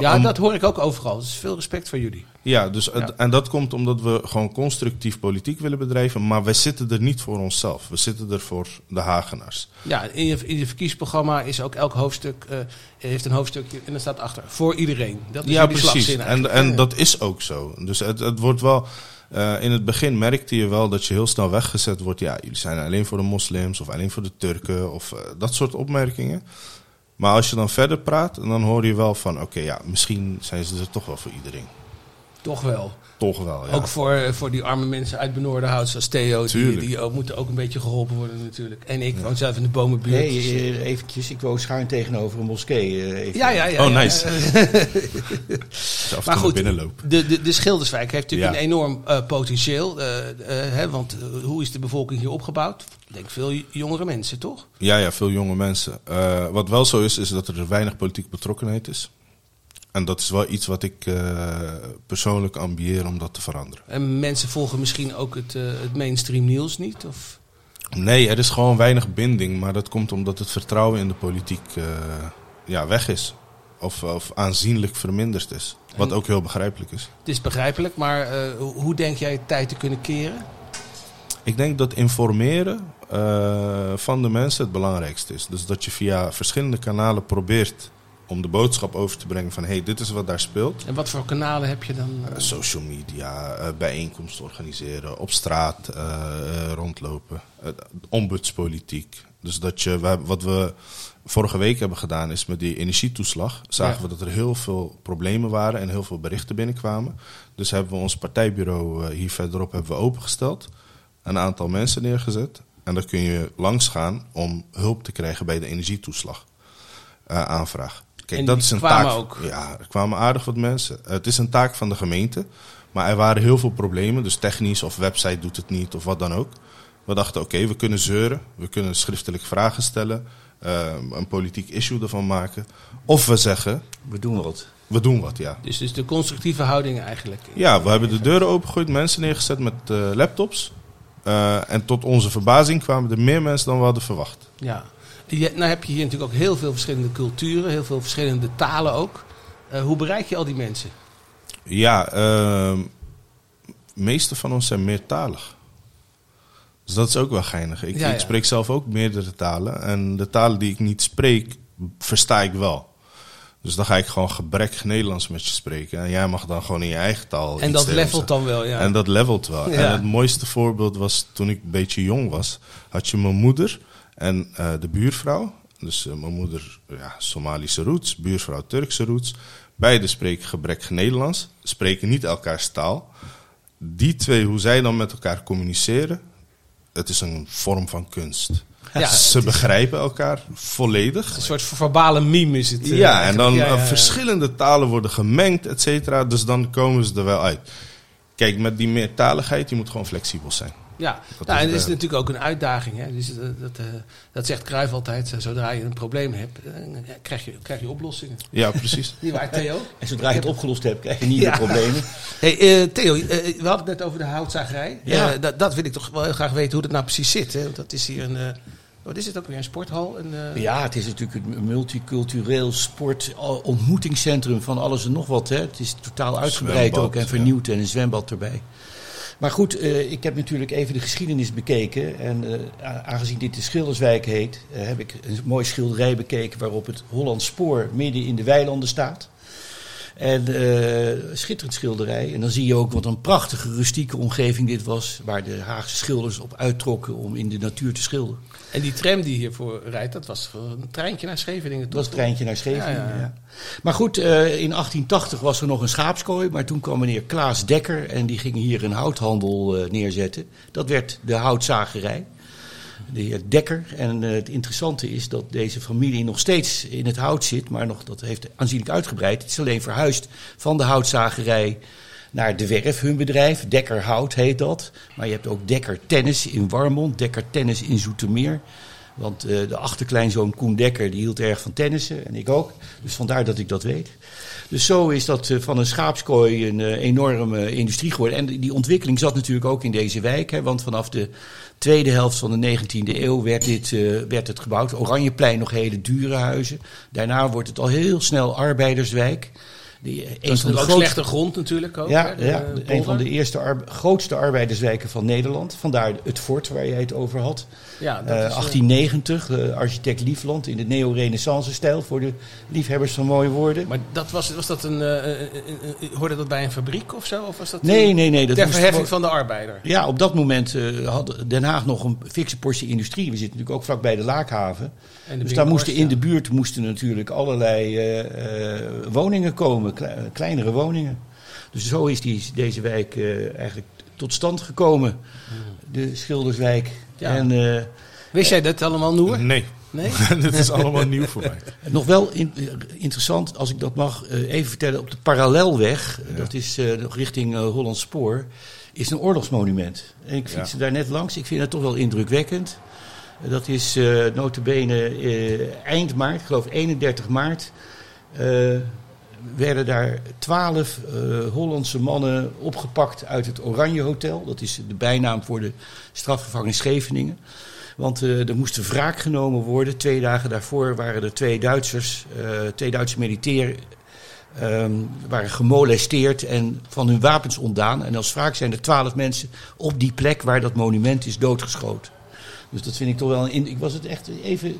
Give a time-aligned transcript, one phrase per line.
[0.00, 1.18] Ja, om- dat hoor ik ook overal.
[1.18, 2.24] Dus veel respect voor jullie.
[2.42, 3.10] Ja, dus Ja.
[3.16, 6.26] en dat komt omdat we gewoon constructief politiek willen bedrijven.
[6.26, 7.88] Maar wij zitten er niet voor onszelf.
[7.88, 9.68] We zitten er voor de Hagenaars.
[9.82, 12.58] Ja, in je, in je verkiezingsprogramma is ook elk hoofdstuk eh,
[12.98, 15.20] heeft een hoofdstukje en er staat achter voor iedereen.
[15.32, 16.08] Dat is ja, precies.
[16.08, 16.76] En, en Ja, ja.
[16.76, 17.74] dat is ook zo.
[17.78, 18.86] Dus het, het wordt wel.
[19.30, 22.20] eh, in het begin merkte je wel dat je heel snel weggezet wordt.
[22.20, 25.54] Ja, jullie zijn alleen voor de moslims of alleen voor de Turken of eh, dat
[25.54, 26.42] soort opmerkingen.
[27.18, 30.64] Maar als je dan verder praat, dan hoor je wel van: oké, ja, misschien zijn
[30.64, 31.66] ze er toch wel voor iedereen.
[32.40, 32.92] Toch wel.
[33.18, 33.72] Toch wel, ja.
[33.72, 36.40] Ook voor, voor die arme mensen uit Benoordenhout, zoals Theo.
[36.42, 36.80] Die, Tuurlijk.
[36.80, 38.82] die ook, moeten ook een beetje geholpen worden natuurlijk.
[38.86, 40.16] En ik woon zelf in de bomenbuurt.
[40.16, 41.30] Nee, eh, eventjes.
[41.30, 43.02] Ik woon schuin tegenover een moskee.
[43.02, 43.38] eh, even.
[43.38, 43.84] ja, ja, ja.
[43.86, 43.98] Oh, ja.
[44.02, 44.26] nice.
[46.26, 48.58] Maar goed, de, de, de Schilderswijk heeft natuurlijk Ja.
[48.58, 49.96] een enorm eh, potentieel.
[50.46, 52.84] hè, want hoe is de bevolking hier opgebouwd?
[53.08, 54.66] Ik denk veel jongere mensen, toch?
[54.78, 55.98] Ja, ja, veel jonge mensen.
[56.04, 59.10] Eh, wat wel zo is, is dat er weinig politieke betrokkenheid is.
[59.92, 61.58] En dat is wel iets wat ik eh,
[62.06, 63.84] persoonlijk ambieer om dat te veranderen.
[63.86, 67.04] En mensen volgen misschien ook het, eh, het mainstream nieuws niet?
[67.06, 67.40] Of?
[67.96, 69.60] Nee, er is gewoon weinig binding.
[69.60, 71.84] Maar dat komt omdat het vertrouwen in de politiek eh,
[72.64, 73.34] ja, weg is.
[73.80, 75.76] Of, of aanzienlijk verminderd is.
[75.96, 77.08] Wat En- ook heel begrijpelijk is.
[77.18, 80.44] Het is begrijpelijk, maar hoe- denk jij tijd te kunnen keren?
[81.42, 82.92] Ik denk dat informeren
[83.96, 85.46] van de mensen het belangrijkste is.
[85.46, 87.90] Dus dat je via verschillende kanalen probeert
[88.28, 89.62] om de boodschap over te brengen van...
[89.62, 90.84] hé, hey, dit is wat daar speelt.
[90.86, 92.10] En wat voor kanalen heb je dan?
[92.26, 92.32] eh?
[92.32, 97.40] Eh, social media, eh, bijeenkomsten organiseren, op straat eh, rondlopen,
[98.08, 99.24] ombudspolitiek.
[99.40, 100.74] Dus dat je, we wat we
[101.24, 104.02] vorige week hebben gedaan is met die energietoeslag, zagen Ja.
[104.02, 107.18] we dat er heel veel problemen waren en heel veel berichten binnenkwamen.
[107.54, 110.68] Dus hebben we ons partijbureau hier verderop hebben we opengesteld,
[111.22, 112.62] een aantal mensen neergezet.
[112.84, 116.46] En dan kun je langs gaan om hulp te krijgen bij de energietoeslag
[117.26, 118.04] aanvraag.
[118.28, 119.18] Kijk, En dat die is een kwamen taak.
[119.18, 119.38] ook?
[119.42, 120.98] Ja, er kwamen aardig wat mensen.
[121.06, 122.46] Het is een taak van de gemeente.
[122.92, 124.22] Maar er waren heel veel problemen.
[124.22, 126.48] Dus technisch of website doet het niet of wat dan ook.
[127.04, 128.40] We dachten, oké, we kunnen zeuren.
[128.54, 130.26] We kunnen schriftelijk vragen stellen.
[130.58, 132.66] eh, een politiek issue ervan maken.
[133.04, 134.66] Of we zeggen, We doen wat.
[134.86, 135.58] we doen wat, ja.
[135.62, 137.40] Dus, dus de constructieve houding eigenlijk.
[137.54, 138.88] Ja, we hebben de deuren opengegooid.
[138.88, 140.72] Mensen neergezet met eh, laptops.
[141.22, 144.50] Eh, en tot onze verbazing kwamen er meer mensen dan we hadden verwacht.
[144.56, 144.84] Ja.
[145.28, 148.92] Je, nou heb je hier natuurlijk ook heel veel verschillende culturen, heel veel verschillende talen
[148.92, 149.24] ook.
[149.68, 150.90] Eh, hoe bereik je al die mensen?
[151.62, 152.80] Ja, ehm
[153.98, 155.56] meeste van ons zijn meertalig.
[156.84, 157.84] Dus dat is ook wel geinig.
[157.84, 158.14] Ik, Ja, ja.
[158.14, 159.82] ik spreek zelf ook meerdere talen.
[159.82, 161.54] En de talen die ik niet spreek,
[161.98, 162.86] versta ik wel.
[163.62, 165.98] Dus dan ga ik gewoon gebrek Nederlands met je spreken.
[166.00, 167.60] En jij mag dan gewoon in je eigen taal.
[167.60, 168.78] En dat levelt dan wel, ja.
[168.78, 169.70] En dat levelt wel.
[169.70, 169.76] Ja.
[169.76, 172.58] En het mooiste voorbeeld was toen ik een beetje jong was.
[172.88, 173.78] Had je mijn moeder
[174.18, 175.54] en eh, de buurvrouw.
[175.78, 179.34] Dus eh, mijn moeder, ja, Somalische roots, buurvrouw Turkse roots.
[179.74, 183.10] Beide spreken gebrek Nederlands, spreken niet elkaars taal.
[183.78, 186.20] Die twee, hoe zij dan met elkaar communiceren,
[186.92, 188.50] het is een vorm van kunst.
[188.94, 191.36] Ja, Ze begrijpen elkaar volledig.
[191.36, 192.82] Een soort verbale meme is het.
[192.90, 193.54] eh, Ja, en dan.
[193.54, 193.78] Ja, ja.
[193.86, 196.24] verschillende talen worden gemengd, et cetera.
[196.24, 197.58] Dus dan komen ze er wel uit.
[198.34, 200.72] Kijk, met die meertaligheid, je moet gewoon flexibel zijn.
[200.98, 202.96] Ja, Dat nou, is en het is natuurlijk ook een uitdaging.
[202.98, 203.12] Hè?
[203.12, 203.84] Dus, eh, dat, eh,
[204.32, 205.32] dat zegt Cruijff altijd.
[205.32, 206.72] eh, Zodra je een probleem hebt, eh,
[207.22, 208.36] krijg, je, krijg je oplossingen.
[208.50, 209.14] Ja, precies.
[209.20, 209.80] Niet waar, Theo?
[209.98, 211.56] En zodra je het opgelost hebt, krijg je nieuwe Ja.
[211.56, 212.02] problemen.
[212.38, 215.00] Hey, eh, Theo, we hadden het net over de houtzagerij.
[215.04, 215.32] Ja.
[215.32, 217.52] Eh, dat, dat wil ik toch wel heel graag weten hoe dat nou precies zit.
[217.52, 217.62] Hè?
[217.62, 218.36] Want dat is hier een...
[218.36, 218.46] eh,
[219.02, 219.56] wat is het ook weer?
[219.56, 220.18] Een sporthal?
[220.18, 225.26] Een, eh, Ja, het is natuurlijk een multicultureel sport al- ontmoetingscentrum van alles en nog
[225.26, 225.48] wat.
[225.48, 225.56] Hè.
[225.60, 227.26] Het is totaal uitgebreid Zwembad, ook en ja.
[227.26, 228.62] vernieuwd en een zwembad erbij.
[229.38, 232.18] Maar goed, eh, ik heb natuurlijk even de geschiedenis bekeken.
[232.18, 236.86] En eh, aangezien dit de Schilderswijk heet, eh, heb ik een mooi schilderij bekeken waarop
[236.86, 239.28] het Hollands Spoor midden in de weilanden staat.
[240.16, 240.44] En
[241.32, 242.34] schitterend schilderij.
[242.34, 245.20] En dan zie je ook wat een prachtige rustieke omgeving dit was.
[245.24, 248.40] Waar de Haagse schilders op uittrokken om in de natuur te schilderen.
[248.70, 251.84] En die tram die hiervoor rijdt, dat was een treintje naar Scheveningen.
[251.84, 252.12] Dat was toch?
[252.12, 253.02] het treintje naar Scheveningen.
[253.02, 253.20] Ja, ja, ja.
[253.20, 253.32] ja.
[253.82, 256.48] Maar goed, eh, in 1880 was er nog een schaapskooi.
[256.50, 260.48] Maar toen kwam meneer Klaas Dekker en die ging hier een houthandel eh, neerzetten.
[260.70, 262.26] Dat werd de houtzagerij.
[263.12, 263.84] De heer Dekker.
[263.96, 267.68] En eh, het interessante is dat deze familie nog steeds in het hout zit.
[267.68, 269.42] Maar nog, dat heeft aanzienlijk uitgebreid.
[269.42, 271.78] Het is alleen verhuisd van de houtzagerij
[272.30, 273.64] naar de werf, hun bedrijf.
[273.68, 274.90] Dekker Hout heet dat.
[275.16, 277.18] Maar je hebt ook Dekker Tennis in Warmond.
[277.18, 278.60] Dekker Tennis in Zoetermeer.
[279.14, 282.72] Want eh, de achterkleinzoon Koen Dekker die hield erg van tennissen en ik ook.
[283.02, 284.10] Dus vandaar dat ik dat weet.
[284.68, 288.38] Dus zo is dat eh, van een schaapskooi een eh, enorme industrie geworden.
[288.38, 290.50] En die- ontwikkeling zat natuurlijk ook in deze wijk.
[290.50, 291.28] Hè, want vanaf de
[291.78, 293.90] tweede helft van de 19e eeuw werd, dit,
[294.28, 294.94] werd het gebouwd.
[294.94, 296.80] Oranjeplein nog hele dure huizen.
[297.10, 299.50] Daarna wordt het al heel snel arbeiderswijk.
[300.00, 302.08] Die, eh, een van de slechte grond natuurlijk ook.
[302.08, 305.74] ja, hè, de, ja een van de eerste grootste arbeiderswijken van Nederland.
[305.74, 307.66] Vandaar het fort waar jij het over had.
[308.00, 312.32] Ja, dat Eh, is, eh, 1890, eh, architect Liefland in de neo-renaissance-stijl voor de
[312.68, 313.86] liefhebbers van mooie woorden.
[313.88, 315.00] Maar dat was, was dat een,
[316.14, 317.42] hoorde dat bij een fabriek of zo?
[317.42, 318.46] Of was dat nee, nee, nee.
[318.46, 319.80] Dat ter verheffing van de arbeider?
[319.82, 323.30] Ja, op dat moment had Den Haag nog een fikse portie industrie.
[323.30, 324.92] We zitten natuurlijk ook vlakbij de Laakhaven.
[325.28, 328.00] En de dus daar moesten in de buurt moesten natuurlijk allerlei
[329.10, 331.18] woningen komen, kle- kleinere woningen.
[331.70, 335.18] Dus zo is die, deze wijk eh, eigenlijk tot stand gekomen.
[335.92, 336.90] De Schilderswijk.
[337.16, 337.36] Ja.
[337.36, 337.82] En eh,
[338.30, 339.38] Wist jij dat allemaal, Noer?
[339.38, 340.10] Nee, Nee?
[340.40, 341.58] dit is allemaal nieuw voor mij.
[341.90, 342.64] nog wel in- eh,
[342.96, 345.00] interessant, als ik dat mag eh, even vertellen.
[345.00, 348.44] Op de parallelweg, eh, dat is eh, nog richting eh Hollands Spoor,
[348.92, 350.14] is een oorlogsmonument.
[350.26, 351.36] En ik fietste daar net langs.
[351.36, 352.78] Ik vind het toch wel indrukwekkend.
[353.44, 357.72] Eh, dat is eh notabene eh, eind maart, ik geloof 31 maart.
[359.56, 364.44] Werden daar twaalf eh, Hollandse mannen opgepakt uit het Oranje Hotel.
[364.44, 365.72] Dat is de bijnaam voor de
[366.12, 367.38] strafgevangenis Scheveningen.
[367.96, 369.96] Want eh, er moest wraak genomen worden.
[369.96, 373.76] Twee dagen daarvoor waren er twee Duitsers, eh, twee Duitse militairen,
[374.58, 374.92] ehm,
[375.28, 378.04] waren gemolesteerd en van hun wapens ontdaan.
[378.04, 382.12] En als wraak zijn er twaalf mensen op die plek waar dat monument is doodgeschoten.
[382.70, 383.66] Dus dat vind ik toch wel een.
[383.66, 384.76] Ik was het echt even.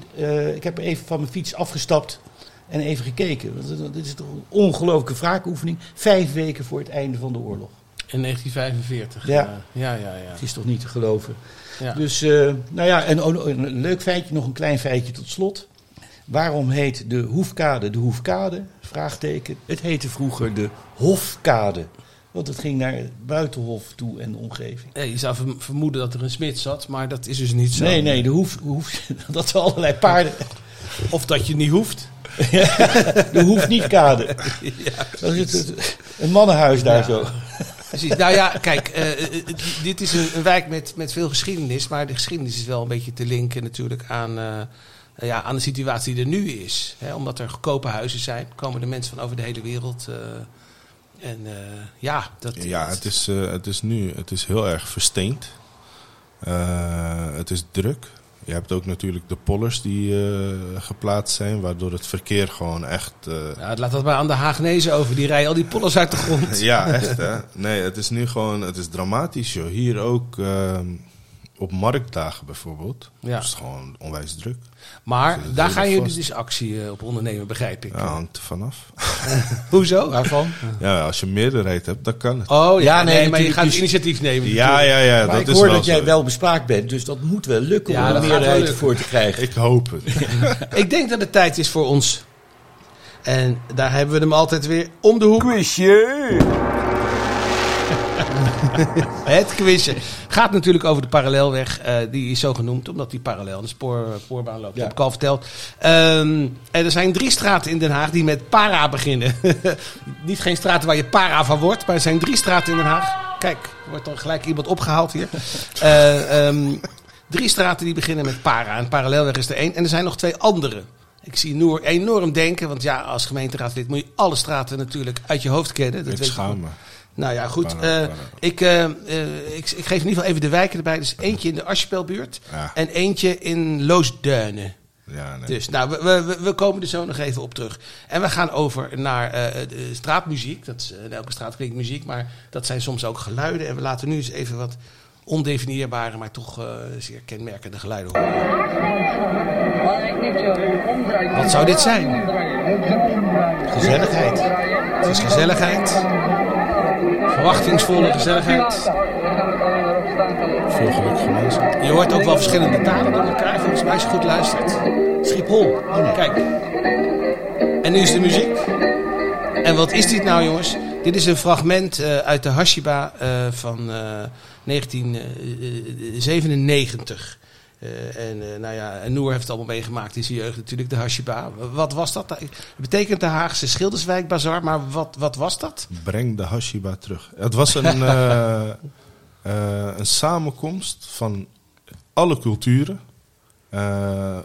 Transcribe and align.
ik 0.55 0.65
heb 0.65 0.79
even 0.79 1.07
van 1.07 1.21
mijn 1.21 1.33
fiets 1.33 1.55
afgestapt 1.55 2.21
en 2.69 2.81
even 2.81 3.05
gekeken. 3.05 3.55
Want 3.55 3.95
dit- 3.95 4.07
is 4.07 4.15
toch 4.15 4.27
een 4.27 4.43
ongelooflijke 4.49 5.15
wraakoefening. 5.21 5.79
Vijf 5.95 6.33
weken 6.33 6.65
voor 6.65 6.79
het 6.79 6.89
einde 6.89 7.19
van 7.19 7.33
de 7.33 7.39
oorlog. 7.39 7.69
In 8.07 8.21
1945. 8.23 9.27
Ja. 9.27 9.43
eh, 9.47 9.81
ja, 9.83 9.95
ja, 9.95 10.15
ja. 10.17 10.31
Het 10.33 10.43
is 10.43 10.53
toch 10.53 10.65
niet 10.65 10.81
te 10.81 10.89
geloven. 10.89 11.35
ja. 11.81 11.93
Dus, 11.95 12.23
eh, 12.23 12.53
nou 12.71 12.89
ja, 12.89 13.05
en 13.05 13.27
een 13.27 13.81
leuk 13.81 14.03
feitje, 14.03 14.35
nog 14.35 14.47
een 14.47 14.53
klein 14.53 14.79
feitje 14.79 15.13
tot 15.13 15.29
slot. 15.29 15.69
Waarom 16.25 16.71
heet 16.71 17.11
de 17.11 17.19
Hoefkade 17.21 17.91
de 17.91 17.99
Hoefkade? 17.99 18.63
Vraagteken. 18.81 19.57
Het 19.67 19.81
heette 19.81 20.09
vroeger 20.09 20.55
de 20.55 20.69
Hofkade. 20.95 21.85
Want 22.31 22.47
het 22.47 22.59
ging 22.59 22.79
naar 22.79 22.93
het 22.93 23.11
Buitenhof 23.27 23.93
toe 23.97 24.21
en 24.21 24.33
de 24.33 24.39
omgeving. 24.39 24.93
Nee, 24.95 25.11
je 25.11 25.19
zou 25.19 25.35
verm- 25.35 25.61
vermoeden 25.61 26.01
dat 26.01 26.15
er 26.15 26.23
een 26.23 26.31
smid 26.31 26.59
zat, 26.59 26.89
maar 26.89 27.09
dat 27.09 27.27
is 27.27 27.39
dus 27.39 27.53
niet 27.53 27.73
zo. 27.73 27.85
Nee, 27.85 28.03
nee, 28.03 28.23
de 28.23 28.29
hoef, 28.29 28.59
hoef, 28.63 29.11
dat 29.29 29.51
er 29.51 29.61
allerlei 29.61 29.95
paarden. 29.95 30.33
Of 31.11 31.27
dat 31.27 31.47
je 31.47 31.57
niet 31.57 31.71
hoeft. 31.71 32.09
De 33.33 33.43
hoeft 33.45 33.69
niet 33.69 33.87
kade. 33.87 34.37
Dat 35.21 35.33
is 35.35 35.53
het, 35.53 35.97
een 36.19 36.31
mannenhuis 36.31 36.83
daar 36.83 36.97
Ja. 36.97 37.03
zo. 37.05 37.27
Precies. 37.89 38.17
Nou 38.17 38.35
ja, 38.35 38.49
kijk, 38.61 38.89
eh, 38.89 39.23
eh, 39.23 39.45
dit 39.83 40.01
is 40.01 40.13
een, 40.13 40.29
een 40.35 40.43
wijk 40.43 40.69
met, 40.69 40.93
met 40.97 41.13
veel 41.13 41.29
geschiedenis. 41.29 41.89
Maar 41.89 42.07
de 42.07 42.15
geschiedenis 42.15 42.57
is 42.59 42.65
wel 42.65 42.83
een 42.83 42.89
beetje 42.89 43.13
te 43.13 43.27
linken 43.27 43.63
natuurlijk 43.63 44.05
aan, 44.09 44.39
eh, 44.39 44.61
ja, 45.29 45.43
aan 45.43 45.55
de 45.55 45.61
situatie 45.61 46.15
die 46.15 46.23
er 46.25 46.31
nu 46.31 46.51
is. 46.51 46.97
Hè, 46.99 47.15
omdat 47.15 47.39
er 47.39 47.51
goedkope 47.51 47.89
huizen 47.89 48.19
zijn, 48.21 48.49
komen 48.55 48.81
de 48.81 48.87
mensen 48.87 49.15
van 49.17 49.25
over 49.25 49.37
de 49.37 49.43
hele 49.43 49.61
wereld. 49.63 50.07
eh, 50.09 50.15
en 51.31 51.39
eh, 51.45 51.53
ja, 51.99 52.31
dat, 52.39 52.63
Ja, 52.63 52.89
het 52.89 53.05
is, 53.05 53.29
eh, 53.29 53.51
het 53.51 53.67
is 53.67 53.83
nu 53.83 54.13
het 54.17 54.31
is 54.31 54.45
heel 54.45 54.69
erg 54.69 54.89
versteend. 54.89 55.49
Eh, 56.41 57.35
het 57.35 57.51
is 57.51 57.65
druk. 57.71 58.07
Je 58.49 58.55
hebt 58.55 58.73
ook 58.73 58.87
natuurlijk 58.87 59.29
de 59.29 59.37
pollers 59.37 59.83
die 59.83 60.25
eh, 60.27 60.49
geplaatst 60.79 61.37
zijn, 61.37 61.61
waardoor 61.61 61.93
het 61.93 62.07
verkeer 62.07 62.49
gewoon 62.49 62.85
echt... 62.85 63.13
eh, 63.27 63.35
Ja, 63.59 63.75
laat 63.77 63.91
dat 63.91 64.05
maar 64.05 64.15
aan 64.15 64.27
de 64.27 64.33
Haagnezen 64.33 64.95
over. 64.95 65.15
Die 65.15 65.27
rijden 65.27 65.49
al 65.49 65.55
die 65.55 65.65
pollers 65.65 65.97
uit 65.97 66.11
de 66.11 66.17
grond. 66.17 66.61
ja, 66.71 66.87
echt 66.87 67.17
hè. 67.17 67.39
Nee, 67.53 67.83
het 67.83 67.97
is 67.97 68.11
nu 68.11 68.27
gewoon, 68.27 68.61
het 68.61 68.77
is 68.77 68.89
dramatisch 68.89 69.53
joh. 69.53 69.67
Hier 69.67 69.99
ook 69.99 70.39
ehm, 70.39 70.87
op 71.59 71.73
marktdagen 71.73 72.47
bijvoorbeeld. 72.47 73.11
Ja. 73.21 73.39
is 73.39 73.47
het 73.47 73.55
gewoon 73.55 73.95
onwijs 73.99 74.35
druk. 74.35 74.57
Maar 75.03 75.39
het 75.43 75.57
daar 75.57 75.71
gaan 75.71 75.89
jullie 75.89 76.03
vast. 76.03 76.17
dus 76.17 76.33
actie 76.33 76.83
eh, 76.83 76.91
op 76.91 77.03
ondernemen, 77.03 77.47
begrijp 77.47 77.85
ik. 77.85 77.93
Ja, 77.97 78.07
hangt 78.07 78.37
er 78.37 78.43
vanaf. 78.43 78.77
Hoezo? 79.71 80.11
Waarvan? 80.11 80.51
Ja, 80.81 81.01
als 81.01 81.21
je 81.21 81.27
meerderheid 81.27 81.87
hebt, 81.87 82.05
dan 82.05 82.17
kan 82.17 82.41
het. 82.41 82.49
Oh 82.49 82.81
ja, 82.81 83.03
nee, 83.03 83.15
nee, 83.15 83.29
maar 83.29 83.43
je 83.43 83.53
gaat 83.53 83.65
dus- 83.65 83.77
initiatief 83.77 84.21
nemen. 84.21 84.49
Ja, 84.49 84.81
ja, 84.81 84.99
ja, 84.99 85.17
Maar 85.17 85.27
dat 85.27 85.41
ik 85.41 85.47
is 85.47 85.53
hoor 85.55 85.67
wel 85.67 85.75
dat 85.75 85.85
jij 85.85 86.05
wel 86.05 86.23
bespraakt 86.23 86.67
bent, 86.67 86.89
dus 86.89 87.05
dat 87.05 87.21
moet 87.21 87.47
wel 87.47 87.61
lukken 87.61 87.95
Ja, 87.95 88.07
om 88.07 88.13
wel 88.13 88.23
meerderheid 88.23 88.71
voor 88.71 88.95
te 88.95 89.03
krijgen. 89.03 89.43
Ik 89.43 89.53
hoop 89.53 89.91
het. 89.91 90.03
Ik 90.83 90.91
denk 90.91 91.11
dat 91.11 91.21
het 91.21 91.33
tijd 91.33 91.59
is 91.59 91.69
voor 91.69 91.87
ons. 91.87 92.25
En 93.23 93.59
daar 93.75 93.93
hebben 93.93 94.15
we 94.15 94.21
hem 94.21 94.33
altijd 94.33 94.67
weer 94.67 94.89
om 95.01 95.19
de 95.19 95.25
hoek. 95.25 95.43
Het 99.39 99.55
quizje 99.55 99.95
gaat 100.29 100.53
natuurlijk 100.53 100.85
over 100.85 101.03
de 101.03 101.09
parallelweg. 101.09 101.79
eh, 101.79 101.97
die 102.11 102.31
is 102.31 102.41
zo 102.41 102.55
genoemd 102.55 102.89
omdat 102.89 103.11
die 103.11 103.21
parallel 103.21 103.61
de 103.61 103.67
spoor, 103.67 104.07
spoorbaan 104.21 104.61
loopt. 104.61 104.77
Ja. 104.77 104.81
Dat 104.81 104.83
heb 104.83 104.93
ik 104.93 105.05
al 105.05 105.11
verteld. 105.11 105.47
Ehm, 105.79 106.47
en 106.71 106.85
er 106.85 106.91
zijn 106.91 107.13
drie 107.13 107.31
straten 107.31 107.71
in 107.71 107.79
Den 107.79 107.91
Haag 107.91 108.11
die 108.11 108.25
met 108.25 108.49
para 108.49 108.89
beginnen. 108.89 109.35
Niet 110.27 110.41
geen 110.41 110.57
straten 110.57 110.87
waar 110.87 110.97
je 110.97 111.05
para 111.05 111.45
van 111.45 111.59
wordt, 111.59 111.87
maar 111.87 111.97
er 111.97 112.03
zijn 112.03 112.19
drie 112.19 112.37
straten 112.37 112.73
in 112.73 112.79
Den 112.79 112.87
Haag. 112.87 113.39
Kijk, 113.39 113.59
er 113.85 113.91
wordt 113.91 114.05
dan 114.05 114.19
gelijk 114.19 114.47
iemand 114.47 114.67
opgehaald 114.67 115.13
hier. 115.13 115.29
Eh, 115.81 116.47
ehm, 116.47 116.75
drie 117.27 117.49
straten 117.49 117.85
die 117.85 117.95
beginnen 117.95 118.25
met 118.25 118.43
para. 118.43 118.77
En 118.77 118.89
parallelweg 118.89 119.37
is 119.37 119.49
er 119.49 119.57
één. 119.57 119.75
En 119.75 119.83
er 119.83 119.89
zijn 119.89 120.05
nog 120.05 120.17
twee 120.17 120.37
andere. 120.37 120.83
Ik 121.23 121.37
zie 121.37 121.55
Noor 121.55 121.81
enorm 121.81 122.33
denken, 122.33 122.69
want 122.69 122.83
ja, 122.83 123.01
als 123.01 123.27
gemeenteraadslid 123.27 123.89
moet 123.89 123.99
je 123.99 124.07
alle 124.15 124.37
straten 124.37 124.79
natuurlijk 124.79 125.19
uit 125.27 125.43
je 125.43 125.49
hoofd 125.49 125.73
kennen. 125.73 126.05
Dat 126.05 126.13
Ik 126.13 126.19
weet 126.19 126.35
je. 126.35 126.67
Nou 127.19 127.35
ja, 127.35 127.49
goed. 127.49 127.77
Eh, 127.81 128.03
ik, 128.39 128.61
eh, 128.61 128.85
eh, 128.85 128.91
ik, 129.57 129.71
ik 129.71 129.87
geef 129.87 130.01
in 130.03 130.09
ieder 130.09 130.09
geval 130.09 130.25
even 130.25 130.41
de 130.41 130.49
wijken 130.49 130.77
erbij. 130.77 130.99
Dus 130.99 131.15
eentje 131.21 131.49
in 131.49 131.55
de 131.55 131.65
Asjepelbuurt 131.65 132.41
Ja. 132.53 132.71
en 132.75 132.89
eentje 132.89 133.39
in 133.39 133.87
Loosduinen. 133.87 134.75
Ja, 135.05 135.37
nee. 135.37 135.47
Dus 135.47 135.69
nou, 135.69 135.91
we, 135.91 136.37
we- 136.41 136.53
komen 136.53 136.83
er 136.83 136.89
zo 136.89 137.05
nog 137.05 137.19
even 137.19 137.43
op 137.43 137.55
terug. 137.55 137.79
En 138.09 138.21
we 138.21 138.29
gaan 138.29 138.51
over 138.51 138.89
naar 138.95 139.31
de 139.69 139.91
straatmuziek. 139.95 140.65
Dat 140.65 140.81
is, 140.81 140.93
in 141.05 141.13
elke 141.13 141.33
straat 141.33 141.57
klinkt 141.57 141.75
muziek, 141.77 142.05
maar 142.05 142.27
dat 142.51 142.67
zijn 142.67 142.81
soms 142.81 143.05
ook 143.05 143.19
geluiden. 143.19 143.69
En 143.69 143.75
we 143.75 143.81
laten 143.81 144.09
nu 144.09 144.17
eens 144.17 144.31
even 144.31 144.57
wat 144.57 144.77
ondefinieerbare, 145.25 146.17
maar 146.17 146.31
toch 146.31 146.61
zeer 146.99 147.21
kenmerkende 147.25 147.79
geluiden 147.79 148.13
horen. 148.21 148.57
Wat 151.37 151.51
zou 151.51 151.67
dit 151.67 151.81
zijn? 151.81 152.23
Gezelligheid. 153.71 154.41
Het 155.01 155.07
is 155.07 155.19
gezelligheid. 155.19 156.03
Verwachtingsvolle 157.29 158.13
gezelligheid. 158.13 158.91
Veel 160.69 160.93
geluk 160.93 161.19
gewenst. 161.19 161.59
Je 161.83 161.91
hoort 161.91 162.13
ook 162.13 162.25
wel 162.25 162.37
verschillende 162.37 162.81
talen 162.81 163.13
door 163.13 163.25
elkaar, 163.25 163.61
volgens 163.61 163.83
mij, 163.83 163.93
als 163.93 164.03
je 164.03 164.09
goed 164.09 164.25
luistert. 164.25 164.79
Schiphol. 165.23 165.65
Oh 165.65 165.97
nee. 165.97 166.13
Kijk. 166.13 166.37
En 167.83 167.93
nu 167.93 167.99
is 167.99 168.13
de 168.13 168.21
muziek. 168.21 168.57
En 169.63 169.77
wat 169.77 169.93
is 169.93 170.07
dit 170.07 170.25
nou, 170.25 170.45
jongens? 170.45 170.77
Dit 171.03 171.17
is 171.17 171.27
een 171.27 171.37
fragment 171.37 171.99
eh, 171.99 172.17
uit 172.17 172.43
de 172.43 172.49
Hashiba 172.49 173.13
eh, 173.19 173.29
van 173.51 173.79
eh, 173.79 173.97
1997. 174.65 177.39
Eh, 177.79 178.31
en 178.31 178.53
eh, 178.53 178.61
nou 178.61 178.75
ja, 178.75 178.99
en 178.99 179.13
Noor 179.13 179.31
heeft 179.31 179.41
het 179.41 179.51
allemaal 179.51 179.75
meegemaakt 179.75 180.17
in 180.17 180.25
zijn 180.25 180.39
jeugd 180.39 180.57
natuurlijk, 180.57 180.91
de 180.91 180.97
Hashiba. 180.97 181.51
Wat 181.73 181.93
was 181.93 182.13
dat? 182.13 182.31
Het 182.31 182.51
betekent 182.77 183.21
de 183.21 183.27
Haagse 183.27 183.69
Schilderswijk 183.69 184.29
Bazaar, 184.29 184.65
maar 184.65 184.91
wat, 184.91 185.17
wat 185.19 185.37
was 185.37 185.59
dat? 185.59 185.89
Breng 186.03 186.37
de 186.37 186.43
Hashiba 186.43 186.97
terug. 186.97 187.33
Het 187.37 187.55
was 187.55 187.75
een, 187.75 188.03
eh, 188.03 188.71
een 189.97 190.07
samenkomst 190.07 191.07
van 191.11 191.47
alle 192.13 192.39
culturen. 192.39 193.01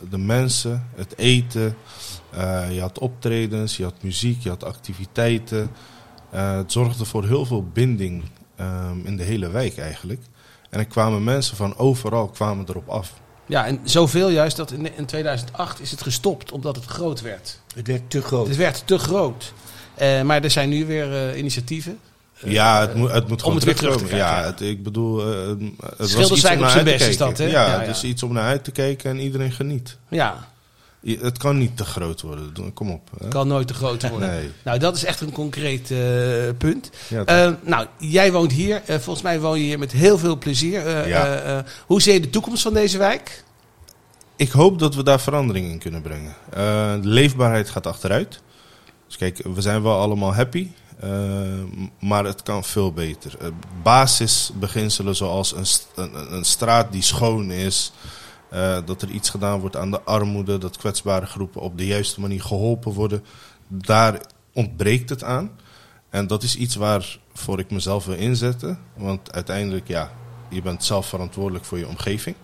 De 0.09 0.17
mensen, 0.17 0.89
het 0.95 1.17
eten. 1.17 1.75
je 2.71 2.77
had 2.79 2.99
optredens, 2.99 3.77
je 3.77 3.83
had 3.83 4.03
muziek, 4.03 4.43
je 4.43 4.49
had 4.49 4.63
activiteiten. 4.63 5.69
Het 6.29 6.71
zorgde 6.71 7.05
voor 7.05 7.25
heel 7.25 7.45
veel 7.45 7.67
binding 7.73 8.23
ehm, 8.55 8.99
in 9.03 9.17
de 9.17 9.23
hele 9.23 9.49
wijk 9.49 9.77
eigenlijk. 9.77 10.21
En 10.69 10.79
er 10.79 10.85
kwamen 10.85 11.23
mensen 11.23 11.57
van 11.57 11.77
overal 11.77 12.27
kwamen 12.27 12.65
erop 12.69 12.89
af. 12.89 13.21
Ja, 13.45 13.65
en 13.65 13.79
zoveel 13.83 14.29
juist 14.29 14.57
dat 14.57 14.71
in, 14.71 14.97
in 14.97 15.05
2008 15.05 15.81
is 15.81 15.91
het 15.91 16.01
gestopt, 16.01 16.51
omdat 16.51 16.75
het 16.75 16.85
groot 16.85 17.21
werd. 17.21 17.59
Het 17.75 17.87
werd 17.87 18.09
te 18.09 18.21
groot. 18.21 18.47
Het 18.47 18.55
werd 18.55 18.83
te 18.87 18.97
groot. 18.97 19.53
Eh, 19.95 20.21
maar 20.21 20.43
er 20.43 20.51
zijn 20.51 20.69
nu 20.69 20.85
weer 20.85 21.13
eh, 21.29 21.37
initiatieven. 21.37 21.99
Ja, 22.45 22.81
het 22.81 22.95
moet, 22.95 23.11
het 23.11 23.27
moet 23.27 23.39
gewoon 23.41 23.55
het 23.55 23.63
weer 23.65 23.75
terug 23.75 23.97
te 23.97 24.03
krijgen, 24.03 24.27
Ja, 24.27 24.43
het, 24.45 24.61
ik 24.61 24.83
bedoel, 24.83 25.21
eh, 25.33 25.47
het 25.97 26.13
was 26.13 26.15
iets 26.15 26.31
om 26.31 26.37
zijn 26.37 26.59
naar 26.59 26.69
uit 26.69 26.83
best 26.83 27.03
te 27.03 27.09
is 27.09 27.17
dat, 27.17 27.27
kijken. 27.27 27.45
hè? 27.45 27.61
Ja, 27.61 27.67
Ja, 27.71 27.77
het 27.77 27.85
ja. 27.85 27.91
is 27.91 28.03
iets 28.03 28.23
om 28.23 28.33
naar 28.33 28.43
uit 28.43 28.63
te 28.63 28.71
kijken 28.71 29.09
en 29.09 29.19
iedereen 29.19 29.51
geniet. 29.51 29.97
Ja, 30.07 30.47
Het 31.05 31.37
kan 31.37 31.57
niet 31.57 31.77
te 31.77 31.85
groot 31.85 32.21
worden. 32.21 32.73
Kom 32.73 32.91
op. 32.91 33.09
Hè? 33.19 33.27
kan 33.27 33.47
nooit 33.47 33.67
te 33.67 33.73
groot 33.73 34.09
worden. 34.09 34.29
Nee. 34.29 34.49
Nou, 34.63 34.79
dat 34.79 34.95
is 34.95 35.03
echt 35.03 35.21
een 35.21 35.31
concreet 35.31 35.91
eh, 35.91 35.97
punt. 36.57 36.89
Ja, 37.07 37.25
Eh, 37.25 37.51
nou, 37.61 37.87
jij 37.97 38.31
woont 38.31 38.51
hier. 38.51 38.81
Eh, 38.85 38.95
volgens 38.99 39.21
mij 39.21 39.39
woon 39.39 39.57
je 39.59 39.63
hier 39.65 39.79
met 39.79 39.91
heel 39.91 40.17
veel 40.17 40.37
plezier. 40.37 40.87
Eh, 40.87 41.07
Ja. 41.07 41.63
hoe 41.85 42.01
zie 42.01 42.13
je 42.13 42.19
de 42.19 42.29
toekomst 42.29 42.61
van 42.61 42.73
deze 42.73 42.97
wijk? 42.97 43.43
Ik 44.35 44.51
hoop 44.51 44.79
dat 44.79 44.95
we 44.95 45.03
daar 45.03 45.19
verandering 45.19 45.71
in 45.71 45.79
kunnen 45.79 46.01
brengen. 46.01 46.35
De 47.01 47.07
leefbaarheid 47.07 47.69
gaat 47.69 47.87
achteruit. 47.87 48.41
Dus 49.07 49.17
kijk, 49.17 49.41
we 49.53 49.61
zijn 49.61 49.83
wel 49.83 49.99
allemaal 49.99 50.33
happy, 50.33 50.67
maar 51.99 52.25
het 52.25 52.43
kan 52.43 52.63
veel 52.63 52.93
beter. 52.93 53.37
Basisbeginselen 53.83 55.15
zoals 55.15 55.55
een, 55.55 55.65
st- 55.65 55.87
een, 55.95 56.33
een 56.33 56.45
straat 56.45 56.91
die 56.91 57.01
schoon 57.01 57.51
is, 57.51 57.91
eh, 58.53 58.77
dat 58.85 59.01
er 59.01 59.09
iets 59.09 59.29
gedaan 59.29 59.59
wordt 59.59 59.75
aan 59.75 59.91
de 59.91 60.01
armoede, 60.01 60.57
dat 60.57 60.77
kwetsbare 60.77 61.25
groepen 61.25 61.61
op 61.61 61.77
de 61.77 61.85
juiste 61.85 62.21
manier 62.21 62.41
geholpen 62.41 62.91
worden, 62.91 63.23
daar 63.67 64.21
ontbreekt 64.53 65.09
het 65.09 65.23
aan. 65.23 65.51
En 66.09 66.27
dat 66.27 66.43
is 66.43 66.55
iets 66.55 66.75
waarvoor 66.75 67.59
ik 67.59 67.71
mezelf 67.71 68.05
wil 68.05 68.15
inzetten, 68.15 68.79
want 68.97 69.31
uiteindelijk, 69.31 69.87
ja, 69.87 70.11
je 70.49 70.61
bent 70.61 70.83
zelf 70.83 71.07
verantwoordelijk 71.07 71.65
voor 71.65 71.77
je 71.77 71.87
omgeving. 71.87 72.35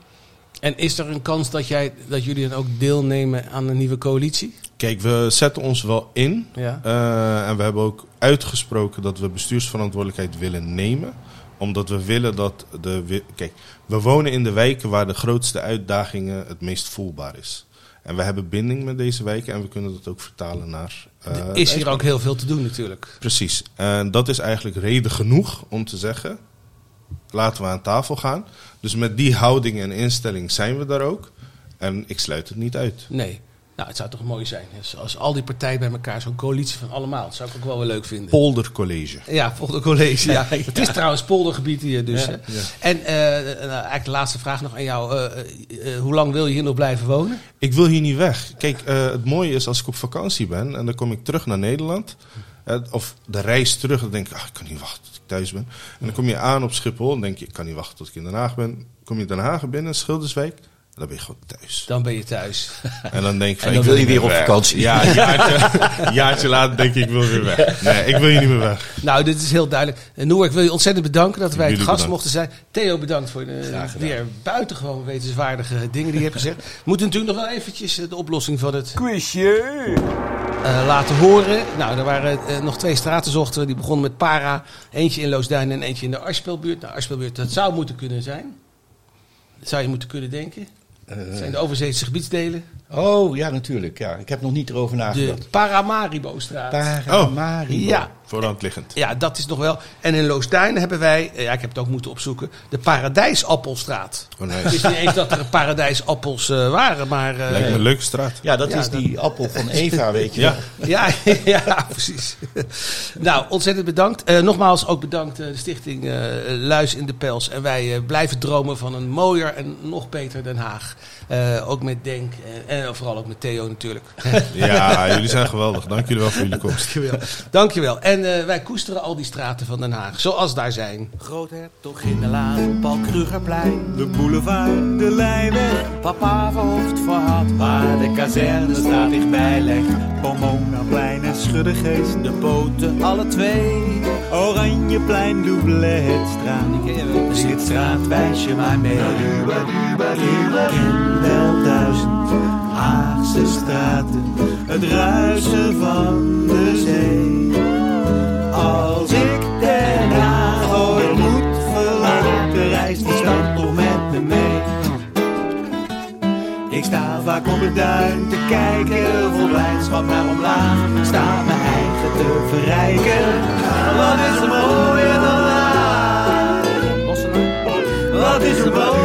En 0.59 0.77
is 0.77 0.99
er 0.99 1.09
een 1.09 1.21
kans 1.21 1.49
dat, 1.49 1.67
jij, 1.67 1.93
dat 2.07 2.23
jullie 2.23 2.49
dan 2.49 2.57
ook 2.57 2.67
deelnemen 2.77 3.51
aan 3.51 3.67
een 3.67 3.77
nieuwe 3.77 3.97
coalitie? 3.97 4.53
Kijk, 4.77 5.01
we 5.01 5.27
zetten 5.29 5.61
ons 5.61 5.81
wel 5.81 6.09
in. 6.13 6.47
Ja. 6.55 6.79
Eh, 6.83 7.49
en 7.49 7.57
we 7.57 7.63
hebben 7.63 7.83
ook 7.83 8.05
uitgesproken 8.17 9.01
dat 9.01 9.19
we 9.19 9.29
bestuursverantwoordelijkheid 9.29 10.37
willen 10.37 10.75
nemen. 10.75 11.13
Omdat 11.59 11.89
we 11.89 12.05
willen 12.05 12.35
dat 12.35 12.65
de. 12.81 13.23
Kijk, 13.35 13.53
we 13.85 13.99
wonen 14.01 14.31
in 14.31 14.43
de 14.43 14.51
wijken 14.51 14.89
waar 14.89 15.07
de 15.07 15.13
grootste 15.13 15.59
uitdagingen 15.61 16.45
het 16.47 16.61
meest 16.61 16.87
voelbaar 16.89 17.37
is. 17.37 17.65
En 18.03 18.15
we 18.15 18.21
hebben 18.23 18.49
binding 18.49 18.83
met 18.83 18.97
deze 18.97 19.23
wijken 19.23 19.53
en 19.53 19.61
we 19.61 19.67
kunnen 19.67 19.93
dat 19.93 20.07
ook 20.07 20.21
vertalen 20.21 20.69
naar. 20.69 21.07
eh, 21.23 21.37
Er 21.37 21.57
is 21.57 21.73
hier 21.73 21.87
ook 21.89 22.01
heel 22.01 22.19
veel 22.19 22.35
te 22.35 22.45
doen 22.45 22.61
natuurlijk. 22.61 23.15
Precies. 23.19 23.63
En 23.75 24.11
dat 24.11 24.27
is 24.27 24.39
eigenlijk 24.39 24.77
reden 24.77 25.11
genoeg 25.11 25.63
om 25.69 25.85
te 25.85 25.97
zeggen: 25.97 26.39
laten 27.29 27.63
we 27.63 27.69
aan 27.69 27.81
tafel 27.81 28.15
gaan. 28.15 28.45
Dus 28.79 28.95
met 28.95 29.17
die 29.17 29.35
houding 29.35 29.79
en 29.79 29.91
instelling 29.91 30.51
zijn 30.51 30.77
we 30.77 30.85
daar 30.85 31.01
ook. 31.01 31.31
En 31.77 32.03
ik 32.07 32.19
sluit 32.19 32.49
het 32.49 32.57
niet 32.57 32.75
uit. 32.77 33.05
Nee. 33.09 33.39
Nou, 33.79 33.91
het 33.91 33.99
zou 33.99 34.09
toch 34.09 34.23
mooi 34.23 34.45
zijn 34.45 34.65
als, 34.77 34.95
als 34.95 35.17
al 35.17 35.33
die 35.33 35.43
partijen 35.43 35.79
bij 35.79 35.91
elkaar 35.91 36.21
zo'n 36.21 36.35
coalitie 36.35 36.77
van 36.77 36.91
allemaal. 36.91 37.23
Dat 37.23 37.35
zou 37.35 37.49
ik 37.49 37.55
ook 37.55 37.63
wel 37.63 37.77
weer 37.77 37.87
leuk 37.87 38.05
vinden. 38.05 38.29
Poldercollege. 38.29 39.19
Ja, 39.27 39.53
poldercollege. 39.57 40.31
Ja. 40.31 40.45
Het 40.49 40.77
is 40.77 40.87
trouwens 40.87 41.23
poldergebied 41.23 41.81
hier 41.81 42.05
dus. 42.05 42.25
Ja. 42.25 42.39
hè. 42.41 42.61
En 42.79 43.05
eh, 43.05 43.15
nou, 43.59 43.71
eigenlijk 43.71 44.05
de 44.05 44.11
laatste 44.11 44.39
vraag 44.39 44.61
nog 44.61 44.75
aan 44.75 44.83
jou. 44.83 45.15
Eh, 45.15 45.95
eh, 45.95 46.01
hoe 46.01 46.13
lang 46.13 46.31
wil 46.31 46.47
je 46.47 46.53
hier 46.53 46.63
nog 46.63 46.75
blijven 46.75 47.07
wonen? 47.07 47.39
Ik 47.57 47.73
wil 47.73 47.85
hier 47.85 48.01
niet 48.01 48.15
weg. 48.15 48.53
Kijk, 48.57 48.81
eh, 48.81 49.05
het 49.05 49.25
mooie 49.25 49.53
is 49.53 49.67
als 49.67 49.79
ik 49.79 49.87
op 49.87 49.95
vakantie 49.95 50.47
ben 50.47 50.75
en 50.75 50.85
dan 50.85 50.95
kom 50.95 51.11
ik 51.11 51.23
terug 51.23 51.45
naar 51.45 51.59
Nederland. 51.59 52.15
of 52.91 53.15
de 53.25 53.39
reis 53.39 53.75
terug, 53.75 54.01
dan 54.01 54.11
denk 54.11 54.27
ik, 54.27 54.33
ach, 54.33 54.47
ik 54.47 54.53
kan 54.53 54.65
niet 54.69 54.79
wachten 54.79 55.03
tot 55.03 55.15
ik 55.15 55.21
thuis 55.25 55.51
ben. 55.51 55.67
En 55.99 56.05
dan 56.05 56.15
kom 56.15 56.25
je 56.25 56.37
aan 56.37 56.63
op 56.63 56.73
Schiphol 56.73 57.13
en 57.13 57.21
denk 57.21 57.37
je, 57.37 57.45
ik 57.45 57.53
kan 57.53 57.65
niet 57.65 57.75
wachten 57.75 57.97
tot 57.97 58.07
ik 58.07 58.15
in 58.15 58.23
Den 58.23 58.33
Haag 58.33 58.55
ben. 58.55 58.85
Kom 59.03 59.19
je 59.19 59.25
Den 59.25 59.39
Haag 59.39 59.69
binnen, 59.69 59.95
Schilderswijk, 59.95 60.59
dan 60.99 61.07
ben 61.07 61.17
je 61.17 61.23
gewoon 61.23 61.41
thuis. 61.45 61.83
Dan 61.87 62.03
ben 62.03 62.13
je 62.13 62.23
thuis. 62.23 62.69
En 63.11 63.21
dan 63.21 63.39
denk 63.39 63.53
ik, 63.55 63.59
van, 63.59 63.67
En 63.67 63.73
dan 63.73 63.83
ik 63.83 63.89
wil 63.89 63.97
je 63.97 64.05
niet 64.05 64.09
weer 64.09 64.23
op 64.23 64.29
weg. 64.29 64.39
vakantie. 64.39 64.79
Ja, 64.79 65.03
een 65.05 66.13
jaartje, 66.13 66.47
later 66.47 66.77
denk 66.77 66.95
ik, 66.95 67.03
ik 67.03 67.09
wil 67.09 67.21
weer 67.25 67.43
weg. 67.43 67.81
Nee, 67.81 68.05
ik 68.05 68.15
wil 68.17 68.29
hier 68.29 68.39
niet 68.39 68.49
meer 68.49 68.59
weg. 68.59 68.89
Nou, 69.01 69.23
dit 69.23 69.41
is 69.41 69.51
heel 69.51 69.67
duidelijk. 69.67 69.99
Uh, 70.15 70.25
Noor, 70.25 70.45
ik 70.45 70.51
wil 70.51 70.63
je 70.63 70.71
ontzettend 70.71 71.05
bedanken 71.05 71.41
dat 71.41 71.55
wij 71.55 71.65
het 71.67 71.75
gast 71.75 71.89
bedankt. 71.89 72.07
mochten 72.11 72.29
zijn. 72.29 72.51
Theo, 72.71 72.97
bedankt 72.97 73.29
voor 73.29 73.45
de 73.45 73.85
weer 73.97 74.25
buitengewoon 74.43 75.05
wetenswaardige 75.05 75.75
dingen 75.91 76.11
die 76.11 76.17
je 76.19 76.25
hebt 76.25 76.35
gezegd. 76.35 76.55
We 76.55 76.63
moeten 76.89 77.05
natuurlijk 77.05 77.33
nog 77.35 77.45
wel 77.45 77.55
eventjes 77.55 77.99
eh, 77.99 78.09
de 78.09 78.15
oplossing 78.15 78.59
van 78.59 78.73
het 78.73 78.91
Quizje! 78.95 79.97
eh, 80.63 80.83
laten 80.85 81.15
horen. 81.17 81.65
Nou, 81.77 81.97
er 81.97 82.03
waren 82.03 82.39
eh, 82.47 82.61
nog 82.61 82.77
twee 82.77 82.95
straten 82.95 83.31
zochten 83.31 83.59
we. 83.59 83.65
Die 83.65 83.75
begonnen 83.75 84.01
met 84.01 84.17
Para. 84.17 84.63
Eentje 84.91 85.21
in 85.21 85.29
Loosduin 85.29 85.71
en 85.71 85.81
eentje 85.81 86.05
in 86.05 86.11
de 86.11 86.19
Arspeelbuurt. 86.19 86.81
Nou, 86.81 86.93
Arspeelbuurt, 86.93 87.35
dat 87.35 87.51
zou 87.51 87.73
moeten 87.73 87.95
kunnen 87.95 88.23
zijn. 88.23 88.55
Dat 89.59 89.69
zou 89.69 89.81
je 89.81 89.87
moeten 89.87 90.07
kunnen 90.07 90.29
denken. 90.29 90.67
Zijn 91.33 91.51
de 91.51 91.57
overzeese 91.57 92.05
gebiedsdelen. 92.05 92.63
Oh, 92.91 93.35
ja, 93.35 93.49
natuurlijk. 93.49 93.97
Ja. 93.97 94.15
Ik 94.15 94.29
heb 94.29 94.41
nog 94.41 94.51
niet 94.51 94.69
erover 94.69 94.97
De 94.97 95.03
nagedacht. 95.03 95.49
Paramaribo-straat. 95.49 96.69
Paramaribo. 96.71 97.87
Ja, 97.89 98.09
Voor 98.25 98.39
de 98.39 98.45
hand 98.45 98.61
liggend. 98.61 98.91
ja, 98.95 99.15
dat 99.15 99.37
is 99.37 99.45
nog 99.45 99.57
wel. 99.57 99.77
En 100.01 100.13
in 100.13 100.25
Loosduin 100.25 100.77
hebben 100.77 100.99
wij, 100.99 101.31
eh, 101.35 101.43
ja, 101.43 101.51
ik 101.51 101.61
heb 101.61 101.69
het 101.69 101.79
ook 101.79 101.87
moeten 101.87 102.11
opzoeken, 102.11 102.51
de 102.69 102.77
Paradijsappelstraat. 102.77 104.27
Oh, 104.39 104.47
Ik 104.47 104.53
nice. 104.53 104.69
wist 104.69 104.87
niet 104.87 104.95
eens 104.97 105.13
dat 105.13 105.31
er 105.31 105.45
paradijsappels 105.45 106.49
eh, 106.49 106.69
waren, 106.69 107.07
maar... 107.07 107.39
eh, 107.39 107.51
Lijkt 107.51 107.67
me 107.69 107.73
een 107.73 107.81
leuke 107.81 108.01
straat. 108.01 108.31
Ja, 108.41 108.55
dat 108.55 108.69
Ja, 108.71 108.79
is 108.79 108.89
die 108.89 109.19
appel 109.19 109.49
van 109.49 109.69
Eva, 109.83 110.11
weet 110.11 110.35
je 110.35 110.41
Ja. 110.41 110.55
wel. 110.75 110.87
Ja, 110.89 111.07
ja, 111.45 111.85
precies. 111.89 112.35
nou, 113.19 113.45
ontzettend 113.49 113.85
bedankt. 113.85 114.23
Eh, 114.23 114.39
nogmaals 114.39 114.87
ook 114.87 114.99
bedankt 114.99 115.39
eh, 115.39 115.47
de 115.47 115.57
stichting 115.57 116.05
eh, 116.05 116.13
Luis 116.47 116.95
in 116.95 117.05
de 117.05 117.13
Pels. 117.13 117.49
En 117.49 117.61
wij 117.61 117.95
eh, 117.95 118.01
blijven 118.05 118.39
dromen 118.39 118.77
van 118.77 118.93
een 118.95 119.09
mooier 119.09 119.53
en 119.55 119.75
nog 119.81 120.09
beter 120.09 120.43
Den 120.43 120.57
Haag. 120.57 120.95
Eh, 121.27 121.69
ook 121.69 121.83
met 121.83 122.03
Denk 122.03 122.33
en, 122.67 122.78
en 122.85 122.95
vooral 122.95 123.17
ook 123.17 123.27
met 123.27 123.39
Theo 123.39 123.67
natuurlijk. 123.67 124.05
Ja, 124.53 125.07
jullie 125.13 125.29
zijn 125.29 125.47
geweldig. 125.47 125.85
Dank 125.85 126.07
jullie 126.07 126.23
wel 126.23 126.31
voor 126.31 126.41
jullie 126.41 126.57
komst. 126.57 126.93
Dankjewel. 126.93 127.19
Dankjewel. 127.51 127.99
En 127.99 128.37
eh, 128.37 128.45
wij 128.45 128.61
koesteren 128.61 129.01
al 129.01 129.15
die 129.15 129.25
straten 129.25 129.65
van 129.65 129.79
Den 129.79 129.91
Haag, 129.91 130.19
zoals 130.19 130.53
daar 130.53 130.71
zijn. 130.71 131.11
Groothertog 131.17 132.01
in 132.01 132.19
de 132.19 132.27
laan, 132.27 132.79
Paul 132.81 132.97
Krugerplein. 133.11 133.95
De 133.95 134.05
boulevard, 134.05 134.99
de 134.99 135.11
Lijnweg, 135.11 135.99
Papa 136.01 136.51
verhoogd 136.51 136.99
voor 136.99 137.13
had, 137.13 137.51
waar 137.57 137.99
de 137.99 138.13
kazerne 138.15 138.75
staat 138.75 139.09
dichtbij 139.09 139.61
legt. 139.61 140.21
Pomonaplein 140.21 141.23
en 141.23 141.35
Schuddegeest. 141.35 142.23
De 142.23 142.31
poten, 142.31 143.03
alle 143.03 143.27
twee. 143.27 144.01
Oranjeplein, 144.31 145.43
Doubletstraat. 145.43 146.57
Slitstraat, 147.31 148.07
wijs 148.07 148.43
je 148.43 148.55
maar 148.55 148.79
mee. 148.79 148.97
Ik 148.97 149.01
ken 150.69 151.21
wel 151.21 151.63
duizend 151.63 152.48
Straten, 153.29 154.33
het 154.67 154.83
ruisen 154.83 155.79
van 155.79 156.47
de 156.47 156.83
zee. 156.85 157.61
Als 158.53 159.11
ik 159.11 159.41
Den 159.59 160.11
Haag 160.11 160.79
ooit 160.79 161.17
moet 161.17 161.57
verlaten, 161.73 162.69
reis 162.69 163.03
die 163.03 163.13
stad 163.13 163.55
toch 163.55 163.73
met 163.75 164.11
me 164.11 164.19
mee. 164.19 164.61
Ik 166.69 166.83
sta 166.83 167.21
vaak 167.25 167.47
op 167.47 167.59
het 167.59 167.75
duin 167.75 168.27
te 168.29 168.37
kijken, 168.49 169.33
vol 169.37 169.47
blijdschap 169.47 170.05
naar 170.07 170.27
omlaag. 170.29 170.77
Sta 171.03 171.43
mijn 171.45 171.61
eigen 171.61 172.11
te 172.17 172.47
verrijken, 172.49 173.25
wat 173.97 174.19
is 174.29 174.41
er 174.41 174.47
mooier 174.47 175.13
dan 175.13 175.39
laag? 175.39 176.63
Wat 178.11 178.41
is 178.41 178.59
er 178.59 178.71
mooier? 178.71 178.98